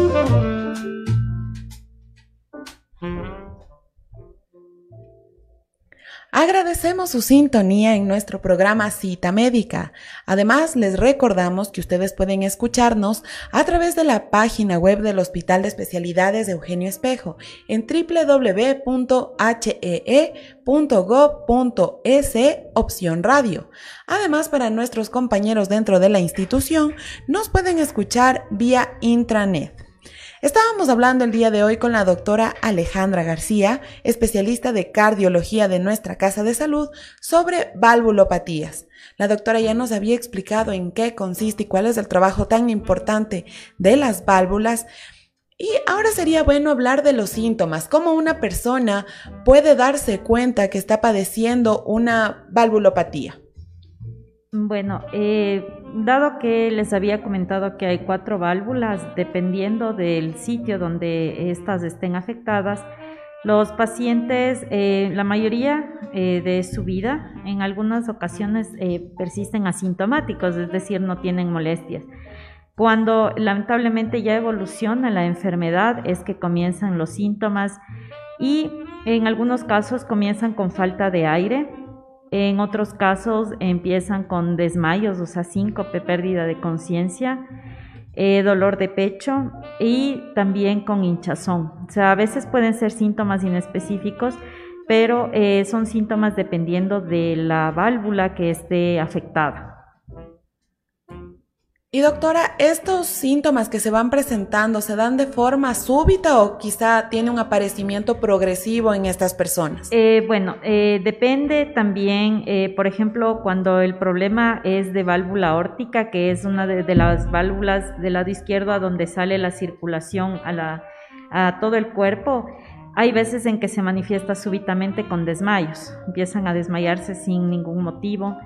Agradecemos 6.33 7.09
su 7.09 7.21
sintonía 7.21 7.97
en 7.97 8.07
nuestro 8.07 8.41
programa 8.41 8.89
Cita 8.89 9.33
Médica. 9.33 9.91
Además, 10.25 10.77
les 10.77 10.97
recordamos 10.97 11.71
que 11.71 11.81
ustedes 11.81 12.13
pueden 12.13 12.43
escucharnos 12.43 13.25
a 13.51 13.65
través 13.65 13.97
de 13.97 14.05
la 14.05 14.29
página 14.29 14.77
web 14.77 15.01
del 15.01 15.19
Hospital 15.19 15.63
de 15.63 15.67
Especialidades 15.67 16.47
de 16.47 16.53
Eugenio 16.53 16.87
Espejo 16.87 17.35
en 17.67 17.85
www.hee.gov.es 17.85 18.97
opción 22.75 23.23
radio. 23.23 23.69
Además, 24.07 24.47
para 24.47 24.69
nuestros 24.69 25.09
compañeros 25.09 25.67
dentro 25.67 25.99
de 25.99 26.07
la 26.07 26.21
institución, 26.21 26.95
nos 27.27 27.49
pueden 27.49 27.77
escuchar 27.77 28.45
vía 28.51 28.93
intranet. 29.01 29.90
Estábamos 30.41 30.89
hablando 30.89 31.23
el 31.23 31.29
día 31.29 31.51
de 31.51 31.63
hoy 31.63 31.77
con 31.77 31.91
la 31.91 32.03
doctora 32.03 32.55
Alejandra 32.63 33.21
García, 33.21 33.79
especialista 34.03 34.73
de 34.73 34.91
cardiología 34.91 35.67
de 35.67 35.77
nuestra 35.77 36.17
Casa 36.17 36.43
de 36.43 36.55
Salud, 36.55 36.89
sobre 37.21 37.71
valvulopatías. 37.75 38.87
La 39.17 39.27
doctora 39.27 39.59
ya 39.59 39.75
nos 39.75 39.91
había 39.91 40.15
explicado 40.15 40.71
en 40.71 40.93
qué 40.93 41.13
consiste 41.13 41.63
y 41.63 41.65
cuál 41.67 41.85
es 41.85 41.97
el 41.97 42.07
trabajo 42.07 42.47
tan 42.47 42.71
importante 42.71 43.45
de 43.77 43.97
las 43.97 44.25
válvulas. 44.25 44.87
Y 45.59 45.69
ahora 45.85 46.09
sería 46.09 46.41
bueno 46.41 46.71
hablar 46.71 47.03
de 47.03 47.13
los 47.13 47.29
síntomas, 47.29 47.87
cómo 47.87 48.13
una 48.13 48.39
persona 48.39 49.05
puede 49.45 49.75
darse 49.75 50.21
cuenta 50.21 50.71
que 50.71 50.79
está 50.79 51.01
padeciendo 51.01 51.83
una 51.83 52.47
valvulopatía. 52.49 53.39
Bueno, 54.53 54.99
eh, 55.13 55.65
dado 55.95 56.37
que 56.37 56.69
les 56.71 56.91
había 56.91 57.23
comentado 57.23 57.77
que 57.77 57.85
hay 57.85 57.99
cuatro 57.99 58.37
válvulas, 58.37 59.15
dependiendo 59.15 59.93
del 59.93 60.35
sitio 60.35 60.77
donde 60.77 61.51
estas 61.51 61.83
estén 61.83 62.17
afectadas, 62.17 62.85
los 63.45 63.71
pacientes, 63.71 64.67
eh, 64.69 65.09
la 65.13 65.23
mayoría 65.23 65.89
eh, 66.11 66.41
de 66.43 66.63
su 66.63 66.83
vida, 66.83 67.33
en 67.45 67.61
algunas 67.61 68.09
ocasiones 68.09 68.69
persisten 69.17 69.67
asintomáticos, 69.67 70.57
es 70.57 70.69
decir, 70.69 70.99
no 70.99 71.19
tienen 71.19 71.49
molestias. 71.49 72.03
Cuando 72.75 73.31
lamentablemente 73.37 74.21
ya 74.21 74.35
evoluciona 74.35 75.09
la 75.11 75.25
enfermedad 75.25 76.05
es 76.05 76.25
que 76.25 76.39
comienzan 76.39 76.97
los 76.97 77.11
síntomas 77.11 77.79
y 78.37 78.69
en 79.05 79.27
algunos 79.27 79.63
casos 79.63 80.03
comienzan 80.03 80.53
con 80.53 80.71
falta 80.71 81.09
de 81.09 81.25
aire, 81.25 81.69
en 82.31 82.61
otros 82.61 82.93
casos 82.93 83.49
empiezan 83.59 84.23
con 84.23 84.55
desmayos, 84.55 85.19
o 85.19 85.25
sea, 85.25 85.43
síncope, 85.43 85.99
pérdida 85.99 86.45
de 86.45 86.59
conciencia, 86.59 87.45
eh, 88.13 88.41
dolor 88.43 88.77
de 88.77 88.87
pecho 88.87 89.51
y 89.79 90.23
también 90.33 90.81
con 90.85 91.03
hinchazón. 91.03 91.73
O 91.87 91.91
sea, 91.91 92.11
a 92.11 92.15
veces 92.15 92.45
pueden 92.45 92.73
ser 92.73 92.91
síntomas 92.91 93.43
inespecíficos, 93.43 94.35
pero 94.87 95.29
eh, 95.33 95.65
son 95.65 95.85
síntomas 95.85 96.35
dependiendo 96.37 97.01
de 97.01 97.35
la 97.35 97.71
válvula 97.71 98.33
que 98.33 98.49
esté 98.49 98.99
afectada. 98.99 99.70
Y 101.93 101.99
doctora, 101.99 102.55
¿estos 102.57 103.05
síntomas 103.05 103.67
que 103.67 103.81
se 103.81 103.91
van 103.91 104.11
presentando 104.11 104.79
se 104.79 104.95
dan 104.95 105.17
de 105.17 105.25
forma 105.25 105.73
súbita 105.73 106.41
o 106.41 106.57
quizá 106.57 107.09
tiene 107.09 107.29
un 107.29 107.37
aparecimiento 107.37 108.21
progresivo 108.21 108.93
en 108.93 109.05
estas 109.05 109.33
personas? 109.33 109.89
Eh, 109.91 110.23
bueno, 110.25 110.55
eh, 110.63 111.01
depende 111.03 111.65
también, 111.65 112.43
eh, 112.45 112.73
por 112.77 112.87
ejemplo, 112.87 113.41
cuando 113.43 113.81
el 113.81 113.95
problema 113.95 114.61
es 114.63 114.93
de 114.93 115.03
válvula 115.03 115.53
órtica, 115.53 116.11
que 116.11 116.31
es 116.31 116.45
una 116.45 116.65
de, 116.65 116.95
las 116.95 117.29
válvulas 117.29 117.99
del 117.99 118.13
lado 118.13 118.29
izquierdo 118.29 118.71
a 118.71 118.79
donde 118.79 119.05
sale 119.05 119.37
la 119.37 119.51
circulación 119.51 120.39
a, 120.45 121.59
todo 121.59 121.75
el 121.75 121.89
cuerpo. 121.89 122.45
Hay 122.95 123.11
veces 123.11 123.45
en 123.45 123.59
que 123.59 123.67
se 123.67 123.81
manifiesta 123.81 124.35
súbitamente 124.35 125.09
con 125.09 125.25
desmayos, 125.25 125.93
empiezan 126.07 126.47
a 126.47 126.53
desmayarse 126.53 127.15
sin 127.15 127.49
ningún 127.49 127.83
motivo. 127.83 128.37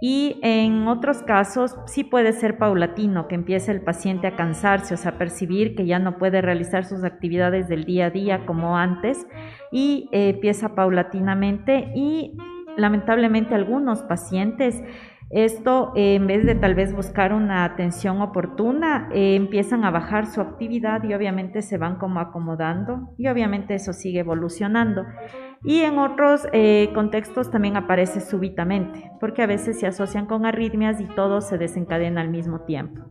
Y 0.00 0.38
en 0.42 0.86
otros 0.88 1.22
casos 1.22 1.76
sí 1.86 2.04
puede 2.04 2.32
ser 2.32 2.58
paulatino, 2.58 3.28
que 3.28 3.34
empiece 3.34 3.72
el 3.72 3.80
paciente 3.80 4.26
a 4.26 4.36
cansarse, 4.36 4.94
o 4.94 4.96
sea, 4.96 5.16
percibir 5.16 5.74
que 5.74 5.86
ya 5.86 5.98
no 5.98 6.18
puede 6.18 6.42
realizar 6.42 6.84
sus 6.84 7.02
actividades 7.02 7.68
del 7.68 7.84
día 7.84 8.06
a 8.06 8.10
día 8.10 8.46
como 8.46 8.76
antes 8.76 9.26
y 9.72 10.08
eh, 10.12 10.30
empieza 10.30 10.74
paulatinamente 10.74 11.92
y 11.94 12.36
lamentablemente 12.76 13.54
algunos 13.54 14.02
pacientes 14.02 14.82
esto, 15.30 15.92
eh, 15.96 16.14
en 16.14 16.28
vez 16.28 16.46
de 16.46 16.54
tal 16.54 16.76
vez 16.76 16.94
buscar 16.94 17.32
una 17.32 17.64
atención 17.64 18.20
oportuna, 18.20 19.08
eh, 19.12 19.34
empiezan 19.34 19.84
a 19.84 19.90
bajar 19.90 20.26
su 20.26 20.40
actividad 20.40 21.02
y 21.02 21.14
obviamente 21.14 21.62
se 21.62 21.78
van 21.78 21.96
como 21.96 22.20
acomodando 22.20 23.12
y 23.18 23.26
obviamente 23.26 23.74
eso 23.74 23.92
sigue 23.92 24.20
evolucionando. 24.20 25.04
Y 25.64 25.80
en 25.80 25.98
otros 25.98 26.46
eh, 26.52 26.90
contextos 26.94 27.50
también 27.50 27.76
aparece 27.76 28.20
súbitamente, 28.20 29.10
porque 29.20 29.42
a 29.42 29.46
veces 29.46 29.80
se 29.80 29.86
asocian 29.86 30.26
con 30.26 30.46
arritmias 30.46 31.00
y 31.00 31.06
todo 31.06 31.40
se 31.40 31.58
desencadena 31.58 32.20
al 32.20 32.28
mismo 32.28 32.60
tiempo. 32.60 33.10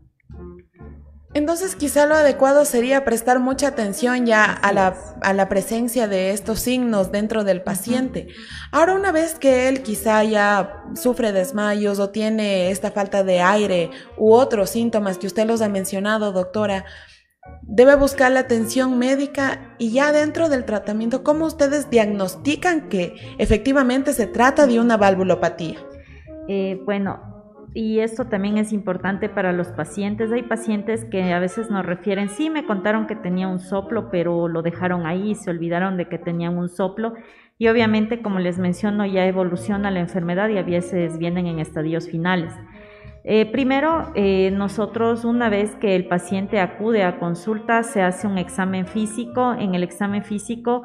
Entonces 1.36 1.76
quizá 1.76 2.06
lo 2.06 2.16
adecuado 2.16 2.64
sería 2.64 3.04
prestar 3.04 3.42
mucha 3.42 3.68
atención 3.68 4.26
ya 4.26 4.46
a 4.46 4.72
la, 4.72 5.50
presencia 5.50 6.08
de 6.08 6.32
estos 6.32 6.62
signos 6.62 7.12
dentro 7.12 7.44
del 7.44 7.62
paciente. 7.62 8.28
Ahora 8.72 8.94
una 8.94 9.12
vez 9.12 9.36
que 9.36 9.68
él 9.68 9.84
quizá 9.84 10.24
ya 10.24 10.86
sufre 10.96 11.34
desmayos 11.34 12.00
o 12.00 12.10
tiene 12.10 12.72
esta 12.72 12.90
falta 12.90 13.26
de 13.26 13.42
aire 13.42 13.90
u 14.18 14.32
otros 14.32 14.70
síntomas 14.70 15.18
que 15.18 15.28
usted 15.28 15.46
los 15.46 15.62
ha 15.62 15.68
mencionado, 15.68 16.32
doctora, 16.32 16.86
debe 17.62 17.96
buscar 17.96 18.32
la 18.32 18.42
atención 18.42 18.98
médica 18.98 19.76
y 19.78 19.92
ya 19.92 20.12
dentro 20.12 20.50
del 20.50 20.66
tratamiento, 20.66 21.24
¿cómo 21.24 21.46
ustedes 21.46 21.90
diagnostican 21.90 22.90
que 22.90 23.16
efectivamente 23.38 24.14
se 24.14 24.28
trata 24.28 24.68
de 24.68 24.80
una 24.80 24.98
valvulopatía? 24.98 25.78
Eh, 26.48 26.80
bueno, 26.86 27.36
y 27.74 28.00
esto 28.00 28.26
también 28.26 28.58
es 28.58 28.72
importante 28.72 29.28
para 29.28 29.52
los 29.52 29.68
pacientes. 29.68 30.32
Hay 30.32 30.44
pacientes 30.44 31.04
que 31.04 31.34
a 31.34 31.40
veces 31.40 31.70
nos 31.70 31.86
refieren, 31.86 32.30
sí, 32.30 32.50
me 32.50 32.66
contaron 32.66 33.06
que 33.06 33.18
tenía 33.18 33.50
un 33.50 33.60
soplo, 33.60 34.10
pero 34.10 34.48
lo 34.48 34.62
dejaron 34.62 35.06
ahí, 35.06 35.36
se 35.36 35.50
olvidaron 35.50 35.98
de 35.98 36.08
que 36.08 36.18
tenían 36.18 36.58
un 36.58 36.70
soplo. 36.70 37.16
Y 37.58 37.68
obviamente, 37.68 38.22
como 38.22 38.40
les 38.40 38.60
menciono, 38.60 39.06
ya 39.06 39.26
evoluciona 39.26 39.92
la 39.92 40.00
enfermedad 40.00 40.48
y 40.50 40.58
a 40.58 40.64
veces 40.64 41.18
vienen 41.18 41.48
en 41.48 41.60
estadios 41.60 42.10
finales. 42.10 42.54
Eh, 43.28 43.48
primero, 43.48 44.12
eh, 44.14 44.52
nosotros 44.52 45.26
una 45.26 45.50
vez 45.50 45.76
que 45.78 45.96
el 45.96 46.08
paciente 46.08 46.60
acude 46.60 47.04
a 47.04 47.18
consulta, 47.18 47.82
se 47.82 48.04
hace 48.04 48.28
un 48.28 48.38
examen 48.38 48.86
físico. 48.86 49.56
En 49.58 49.74
el 49.74 49.82
examen 49.82 50.24
físico 50.24 50.84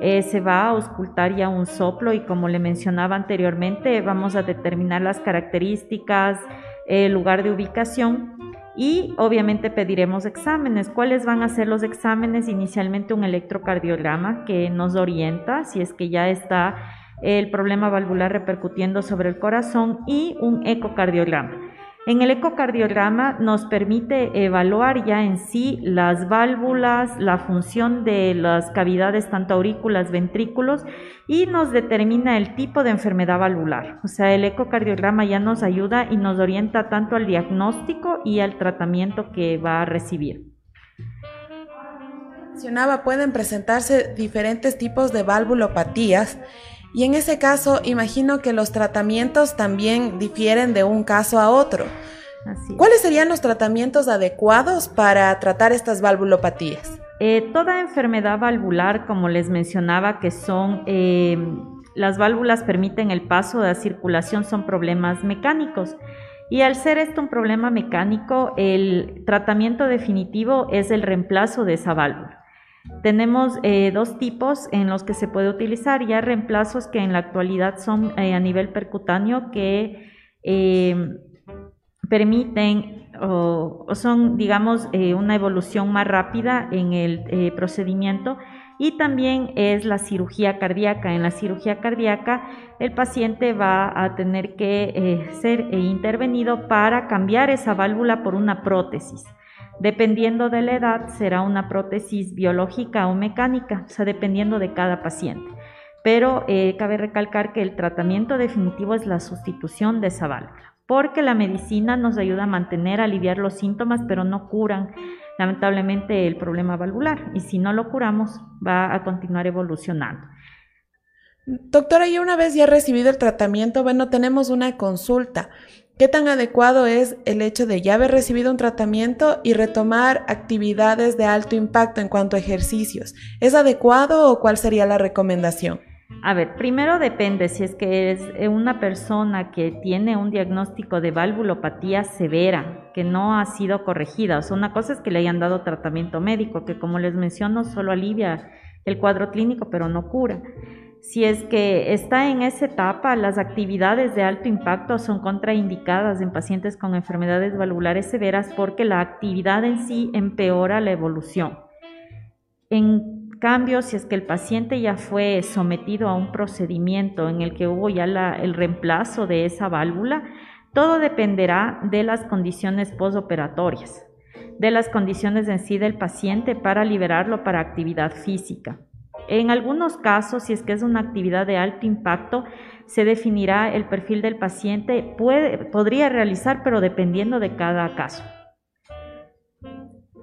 eh, 0.00 0.22
se 0.22 0.40
va 0.40 0.62
a 0.62 0.70
auscultar 0.70 1.36
ya 1.36 1.50
un 1.50 1.66
soplo 1.66 2.14
y 2.14 2.20
como 2.20 2.48
le 2.48 2.58
mencionaba 2.58 3.14
anteriormente, 3.14 4.00
vamos 4.00 4.36
a 4.36 4.42
determinar 4.42 5.02
las 5.02 5.20
características, 5.20 6.40
el 6.86 7.12
lugar 7.12 7.42
de 7.42 7.50
ubicación 7.50 8.38
y 8.74 9.12
obviamente 9.18 9.68
pediremos 9.68 10.24
exámenes. 10.24 10.88
¿Cuáles 10.88 11.26
van 11.26 11.42
a 11.42 11.50
ser 11.50 11.68
los 11.68 11.82
exámenes? 11.82 12.48
Inicialmente 12.48 13.12
un 13.12 13.22
electrocardiograma 13.22 14.46
que 14.46 14.70
nos 14.70 14.96
orienta 14.96 15.64
si 15.64 15.82
es 15.82 15.92
que 15.92 16.08
ya 16.08 16.30
está 16.30 16.74
el 17.20 17.50
problema 17.50 17.90
valvular 17.90 18.32
repercutiendo 18.32 19.02
sobre 19.02 19.28
el 19.28 19.38
corazón 19.38 19.98
y 20.06 20.38
un 20.40 20.66
ecocardiograma. 20.66 21.72
En 22.04 22.20
el 22.20 22.32
ecocardiograma 22.32 23.34
nos 23.38 23.64
permite 23.66 24.44
evaluar 24.44 25.04
ya 25.06 25.22
en 25.22 25.38
sí 25.38 25.78
las 25.82 26.28
válvulas, 26.28 27.12
la 27.20 27.38
función 27.38 28.02
de 28.02 28.34
las 28.34 28.72
cavidades 28.72 29.30
tanto 29.30 29.54
aurículas, 29.54 30.10
ventrículos 30.10 30.84
y 31.28 31.46
nos 31.46 31.70
determina 31.70 32.38
el 32.38 32.56
tipo 32.56 32.82
de 32.82 32.90
enfermedad 32.90 33.38
valvular. 33.38 34.00
O 34.02 34.08
sea, 34.08 34.34
el 34.34 34.42
ecocardiograma 34.42 35.24
ya 35.24 35.38
nos 35.38 35.62
ayuda 35.62 36.08
y 36.10 36.16
nos 36.16 36.40
orienta 36.40 36.88
tanto 36.88 37.14
al 37.14 37.24
diagnóstico 37.24 38.18
y 38.24 38.40
al 38.40 38.58
tratamiento 38.58 39.30
que 39.30 39.58
va 39.58 39.82
a 39.82 39.84
recibir. 39.84 40.42
Mencionaba, 42.50 43.04
pueden 43.04 43.32
presentarse 43.32 44.12
diferentes 44.14 44.76
tipos 44.76 45.12
de 45.12 45.22
valvulopatías 45.22 46.36
y 46.94 47.04
en 47.04 47.14
ese 47.14 47.38
caso, 47.38 47.80
imagino 47.84 48.40
que 48.40 48.52
los 48.52 48.72
tratamientos 48.72 49.56
también 49.56 50.18
difieren 50.18 50.74
de 50.74 50.84
un 50.84 51.04
caso 51.04 51.40
a 51.40 51.50
otro. 51.50 51.86
¿Cuáles 52.76 53.00
serían 53.00 53.28
los 53.28 53.40
tratamientos 53.40 54.08
adecuados 54.08 54.88
para 54.88 55.38
tratar 55.38 55.72
estas 55.72 56.00
valvulopatías? 56.00 56.98
Eh, 57.20 57.50
toda 57.52 57.80
enfermedad 57.80 58.38
valvular, 58.38 59.06
como 59.06 59.28
les 59.28 59.48
mencionaba, 59.48 60.18
que 60.18 60.32
son 60.32 60.82
eh, 60.86 61.38
las 61.94 62.18
válvulas 62.18 62.64
permiten 62.64 63.10
el 63.10 63.22
paso 63.22 63.60
de 63.60 63.68
la 63.68 63.74
circulación, 63.74 64.44
son 64.44 64.66
problemas 64.66 65.22
mecánicos. 65.24 65.96
Y 66.50 66.62
al 66.62 66.74
ser 66.74 66.98
esto 66.98 67.20
un 67.20 67.28
problema 67.28 67.70
mecánico, 67.70 68.54
el 68.56 69.22
tratamiento 69.24 69.86
definitivo 69.86 70.66
es 70.70 70.90
el 70.90 71.02
reemplazo 71.02 71.64
de 71.64 71.74
esa 71.74 71.94
válvula. 71.94 72.41
Tenemos 73.02 73.58
eh, 73.62 73.92
dos 73.92 74.18
tipos 74.18 74.68
en 74.72 74.88
los 74.88 75.04
que 75.04 75.14
se 75.14 75.28
puede 75.28 75.48
utilizar, 75.48 76.06
ya 76.06 76.20
reemplazos 76.20 76.88
que 76.88 76.98
en 76.98 77.12
la 77.12 77.18
actualidad 77.18 77.78
son 77.78 78.12
eh, 78.18 78.34
a 78.34 78.40
nivel 78.40 78.70
percutáneo 78.70 79.50
que 79.52 80.10
eh, 80.42 81.16
permiten 82.08 83.10
o, 83.20 83.86
son, 83.94 84.36
digamos, 84.36 84.88
una 85.16 85.34
evolución 85.34 85.92
más 85.92 86.06
rápida 86.06 86.68
en 86.72 86.92
el 86.92 87.52
procedimiento 87.54 88.38
y 88.78 88.96
también 88.96 89.52
es 89.54 89.84
la 89.84 89.98
cirugía 89.98 90.58
cardíaca. 90.58 91.14
En 91.14 91.22
la 91.22 91.30
cirugía 91.30 91.80
cardíaca 91.80 92.48
el 92.80 92.94
paciente 92.94 93.52
va 93.52 93.92
a 93.94 94.16
tener 94.16 94.56
que 94.56 95.28
ser 95.40 95.72
intervenido 95.72 96.66
para 96.66 97.06
cambiar 97.06 97.50
esa 97.50 97.74
válvula 97.74 98.24
por 98.24 98.34
una 98.34 98.62
prótesis. 98.62 99.24
Dependiendo 99.80 100.48
de 100.50 100.62
la 100.62 100.74
edad, 100.74 101.08
será 101.08 101.42
una 101.42 101.68
prótesis 101.68 102.34
biológica 102.34 103.06
o 103.06 103.14
mecánica, 103.14 103.84
o 103.86 103.88
sea, 103.88 104.04
dependiendo 104.04 104.58
de 104.58 104.72
cada 104.72 105.02
paciente. 105.02 105.50
Pero 106.04 106.44
eh, 106.48 106.76
cabe 106.78 106.96
recalcar 106.96 107.52
que 107.52 107.62
el 107.62 107.76
tratamiento 107.76 108.38
definitivo 108.38 108.94
es 108.94 109.06
la 109.06 109.20
sustitución 109.20 110.00
de 110.00 110.08
esa 110.08 110.26
válvula, 110.26 110.74
porque 110.86 111.22
la 111.22 111.34
medicina 111.34 111.96
nos 111.96 112.18
ayuda 112.18 112.44
a 112.44 112.46
mantener, 112.46 113.00
a 113.00 113.04
aliviar 113.04 113.38
los 113.38 113.54
síntomas, 113.54 114.00
pero 114.08 114.24
no 114.24 114.48
curan 114.48 114.94
lamentablemente 115.38 116.26
el 116.26 116.36
problema 116.36 116.76
valvular. 116.76 117.30
Y 117.34 117.40
si 117.40 117.58
no 117.58 117.72
lo 117.72 117.90
curamos, 117.90 118.40
va 118.66 118.94
a 118.94 119.02
continuar 119.04 119.46
evolucionando. 119.46 120.26
Doctora, 121.44 122.06
y 122.06 122.18
una 122.18 122.36
vez 122.36 122.54
ya 122.54 122.66
recibido 122.66 123.10
el 123.10 123.18
tratamiento, 123.18 123.82
bueno, 123.82 124.10
tenemos 124.10 124.48
una 124.48 124.76
consulta. 124.76 125.50
¿Qué 125.98 126.08
tan 126.08 126.26
adecuado 126.26 126.86
es 126.86 127.16
el 127.26 127.42
hecho 127.42 127.66
de 127.66 127.82
ya 127.82 127.94
haber 127.94 128.10
recibido 128.10 128.50
un 128.50 128.56
tratamiento 128.56 129.40
y 129.44 129.52
retomar 129.52 130.24
actividades 130.26 131.18
de 131.18 131.26
alto 131.26 131.54
impacto 131.54 132.00
en 132.00 132.08
cuanto 132.08 132.34
a 132.34 132.38
ejercicios? 132.38 133.14
¿Es 133.40 133.54
adecuado 133.54 134.30
o 134.32 134.40
cuál 134.40 134.56
sería 134.56 134.86
la 134.86 134.96
recomendación? 134.96 135.80
A 136.22 136.34
ver, 136.34 136.56
primero 136.56 136.98
depende 136.98 137.48
si 137.48 137.64
es 137.64 137.74
que 137.74 138.10
es 138.10 138.20
una 138.48 138.80
persona 138.80 139.50
que 139.50 139.70
tiene 139.82 140.16
un 140.16 140.30
diagnóstico 140.30 141.00
de 141.00 141.10
valvulopatía 141.10 142.04
severa, 142.04 142.90
que 142.94 143.04
no 143.04 143.38
ha 143.38 143.44
sido 143.44 143.84
corregida. 143.84 144.38
O 144.38 144.42
sea, 144.42 144.56
una 144.56 144.72
cosa 144.72 144.94
es 144.94 145.00
que 145.00 145.10
le 145.10 145.18
hayan 145.18 145.40
dado 145.40 145.62
tratamiento 145.62 146.20
médico, 146.20 146.64
que 146.64 146.78
como 146.78 146.98
les 146.98 147.14
menciono, 147.14 147.64
solo 147.64 147.92
alivia 147.92 148.50
el 148.84 148.98
cuadro 148.98 149.30
clínico, 149.30 149.68
pero 149.70 149.88
no 149.88 150.08
cura. 150.08 150.42
Si 151.02 151.24
es 151.24 151.42
que 151.44 151.92
está 151.92 152.30
en 152.30 152.42
esa 152.42 152.66
etapa, 152.66 153.16
las 153.16 153.36
actividades 153.36 154.14
de 154.14 154.22
alto 154.22 154.48
impacto 154.48 154.98
son 154.98 155.18
contraindicadas 155.18 156.20
en 156.20 156.30
pacientes 156.30 156.76
con 156.76 156.94
enfermedades 156.94 157.58
valvulares 157.58 158.08
severas 158.08 158.52
porque 158.56 158.84
la 158.84 159.00
actividad 159.00 159.64
en 159.64 159.80
sí 159.80 160.10
empeora 160.14 160.80
la 160.80 160.92
evolución. 160.92 161.58
En 162.70 163.28
cambio, 163.40 163.82
si 163.82 163.96
es 163.96 164.06
que 164.06 164.14
el 164.14 164.22
paciente 164.22 164.80
ya 164.80 164.96
fue 164.96 165.42
sometido 165.42 166.08
a 166.08 166.14
un 166.14 166.30
procedimiento 166.30 167.28
en 167.28 167.42
el 167.42 167.54
que 167.54 167.66
hubo 167.66 167.88
ya 167.88 168.04
el 168.04 168.54
reemplazo 168.54 169.26
de 169.26 169.44
esa 169.44 169.68
válvula, 169.68 170.22
todo 170.72 171.00
dependerá 171.00 171.80
de 171.82 172.04
las 172.04 172.24
condiciones 172.26 172.92
postoperatorias, 172.92 174.06
de 174.60 174.70
las 174.70 174.88
condiciones 174.88 175.48
en 175.48 175.58
sí 175.58 175.78
del 175.78 175.98
paciente 175.98 176.54
para 176.54 176.84
liberarlo 176.84 177.42
para 177.42 177.58
actividad 177.58 178.12
física. 178.12 178.78
En 179.32 179.50
algunos 179.50 179.96
casos, 179.96 180.42
si 180.42 180.52
es 180.52 180.62
que 180.62 180.74
es 180.74 180.82
una 180.82 181.00
actividad 181.00 181.46
de 181.46 181.56
alto 181.56 181.86
impacto, 181.86 182.44
se 182.84 183.06
definirá 183.06 183.74
el 183.74 183.86
perfil 183.86 184.20
del 184.20 184.36
paciente, 184.36 185.14
puede, 185.16 185.56
podría 185.56 186.10
realizar, 186.10 186.60
pero 186.62 186.82
dependiendo 186.82 187.40
de 187.40 187.56
cada 187.56 187.94
caso. 187.94 188.22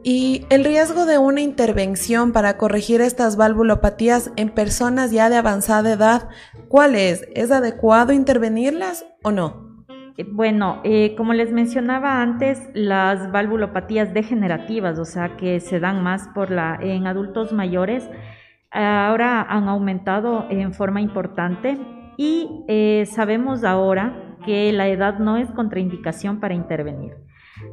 ¿Y 0.04 0.46
el 0.52 0.64
riesgo 0.64 1.08
de 1.08 1.18
una 1.18 1.42
intervención 1.42 2.34
para 2.34 2.58
corregir 2.58 3.02
estas 3.02 3.36
valvulopatías 3.36 4.32
en 4.36 4.50
personas 4.50 5.10
ya 5.10 5.32
de 5.32 5.38
avanzada 5.38 5.92
edad, 5.92 6.30
cuál 6.68 6.94
es? 6.94 7.28
¿Es 7.34 7.50
adecuado 7.50 8.14
intervenirlas 8.14 9.08
o 9.24 9.32
no? 9.32 9.86
Eh, 10.18 10.26
bueno, 10.32 10.82
eh, 10.84 11.16
como 11.18 11.34
les 11.34 11.52
mencionaba 11.52 12.22
antes, 12.22 12.62
las 12.76 13.32
valvulopatías 13.32 14.14
degenerativas, 14.14 15.00
o 15.00 15.06
sea, 15.06 15.36
que 15.36 15.60
se 15.62 15.80
dan 15.80 16.04
más 16.04 16.28
por 16.36 16.52
la, 16.52 16.78
en 16.80 17.08
adultos 17.08 17.52
mayores, 17.52 18.08
ahora 18.72 19.42
han 19.42 19.68
aumentado 19.68 20.46
en 20.50 20.74
forma 20.74 21.02
importante 21.02 21.78
y 22.18 22.66
eh, 22.68 23.06
sabemos 23.06 23.64
ahora 23.64 24.38
que 24.46 24.72
la 24.74 24.88
edad 24.88 25.20
no 25.20 25.38
es 25.38 25.50
contraindicación 25.52 26.40
para 26.40 26.54
intervenir. 26.54 27.14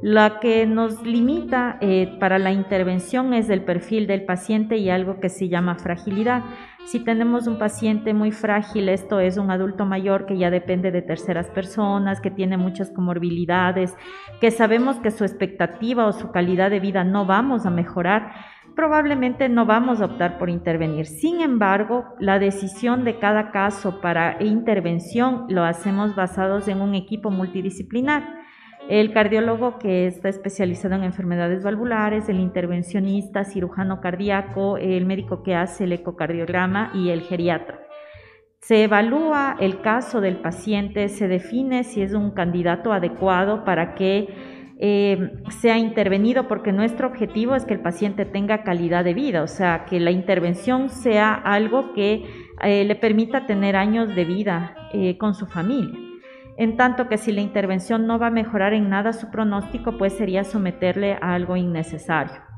La 0.02 0.40
que 0.40 0.66
nos 0.66 1.02
limita 1.02 1.78
eh, 1.80 2.16
para 2.18 2.38
la 2.38 2.52
intervención 2.52 3.32
es 3.34 3.48
el 3.50 3.62
perfil 3.62 4.06
del 4.06 4.24
paciente 4.24 4.76
y 4.76 4.90
algo 4.90 5.20
que 5.20 5.28
se 5.28 5.48
llama 5.48 5.76
fragilidad. 5.76 6.42
Si 6.86 7.00
tenemos 7.00 7.46
un 7.46 7.58
paciente 7.58 8.14
muy 8.14 8.30
frágil, 8.30 8.88
esto 8.88 9.20
es 9.20 9.38
un 9.38 9.50
adulto 9.50 9.86
mayor 9.86 10.26
que 10.26 10.38
ya 10.38 10.50
depende 10.50 10.92
de 10.92 11.02
terceras 11.02 11.50
personas, 11.50 12.20
que 12.20 12.30
tiene 12.30 12.56
muchas 12.56 12.90
comorbilidades, 12.90 13.96
que 14.40 14.50
sabemos 14.50 14.98
que 14.98 15.10
su 15.10 15.24
expectativa 15.24 16.06
o 16.06 16.12
su 16.12 16.30
calidad 16.30 16.70
de 16.70 16.80
vida 16.80 17.02
no 17.02 17.26
vamos 17.26 17.66
a 17.66 17.70
mejorar, 17.70 18.32
probablemente 18.76 19.48
no 19.48 19.64
vamos 19.64 20.00
a 20.00 20.04
optar 20.04 20.38
por 20.38 20.50
intervenir. 20.50 21.06
Sin 21.06 21.40
embargo, 21.40 22.14
la 22.20 22.38
decisión 22.38 23.04
de 23.04 23.18
cada 23.18 23.50
caso 23.50 24.00
para 24.02 24.36
intervención 24.40 25.46
lo 25.48 25.64
hacemos 25.64 26.14
basados 26.14 26.68
en 26.68 26.82
un 26.82 26.94
equipo 26.94 27.30
multidisciplinar. 27.30 28.22
El 28.88 29.12
cardiólogo 29.12 29.78
que 29.78 30.06
está 30.06 30.28
especializado 30.28 30.94
en 30.94 31.02
enfermedades 31.02 31.64
valvulares, 31.64 32.28
el 32.28 32.38
intervencionista, 32.38 33.44
cirujano 33.44 34.00
cardíaco, 34.00 34.76
el 34.76 35.06
médico 35.06 35.42
que 35.42 35.56
hace 35.56 35.84
el 35.84 35.92
ecocardiograma 35.92 36.92
y 36.94 37.08
el 37.08 37.22
geriatra. 37.22 37.80
Se 38.60 38.84
evalúa 38.84 39.56
el 39.58 39.80
caso 39.80 40.20
del 40.20 40.36
paciente, 40.36 41.08
se 41.08 41.28
define 41.28 41.82
si 41.84 42.02
es 42.02 42.12
un 42.12 42.32
candidato 42.32 42.92
adecuado 42.92 43.64
para 43.64 43.94
que 43.94 44.55
eh, 44.78 45.32
sea 45.48 45.78
intervenido 45.78 46.48
porque 46.48 46.72
nuestro 46.72 47.08
objetivo 47.08 47.54
es 47.54 47.64
que 47.64 47.74
el 47.74 47.80
paciente 47.80 48.26
tenga 48.26 48.62
calidad 48.62 49.04
de 49.04 49.14
vida, 49.14 49.42
o 49.42 49.46
sea, 49.46 49.86
que 49.86 50.00
la 50.00 50.10
intervención 50.10 50.90
sea 50.90 51.32
algo 51.32 51.94
que 51.94 52.26
eh, 52.62 52.84
le 52.84 52.94
permita 52.94 53.46
tener 53.46 53.76
años 53.76 54.14
de 54.14 54.24
vida 54.24 54.74
eh, 54.92 55.16
con 55.16 55.34
su 55.34 55.46
familia. 55.46 55.98
En 56.58 56.76
tanto 56.76 57.08
que 57.08 57.18
si 57.18 57.32
la 57.32 57.42
intervención 57.42 58.06
no 58.06 58.18
va 58.18 58.28
a 58.28 58.30
mejorar 58.30 58.72
en 58.72 58.88
nada 58.88 59.12
su 59.12 59.30
pronóstico, 59.30 59.98
pues 59.98 60.14
sería 60.14 60.44
someterle 60.44 61.14
a 61.20 61.34
algo 61.34 61.56
innecesario. 61.56 62.55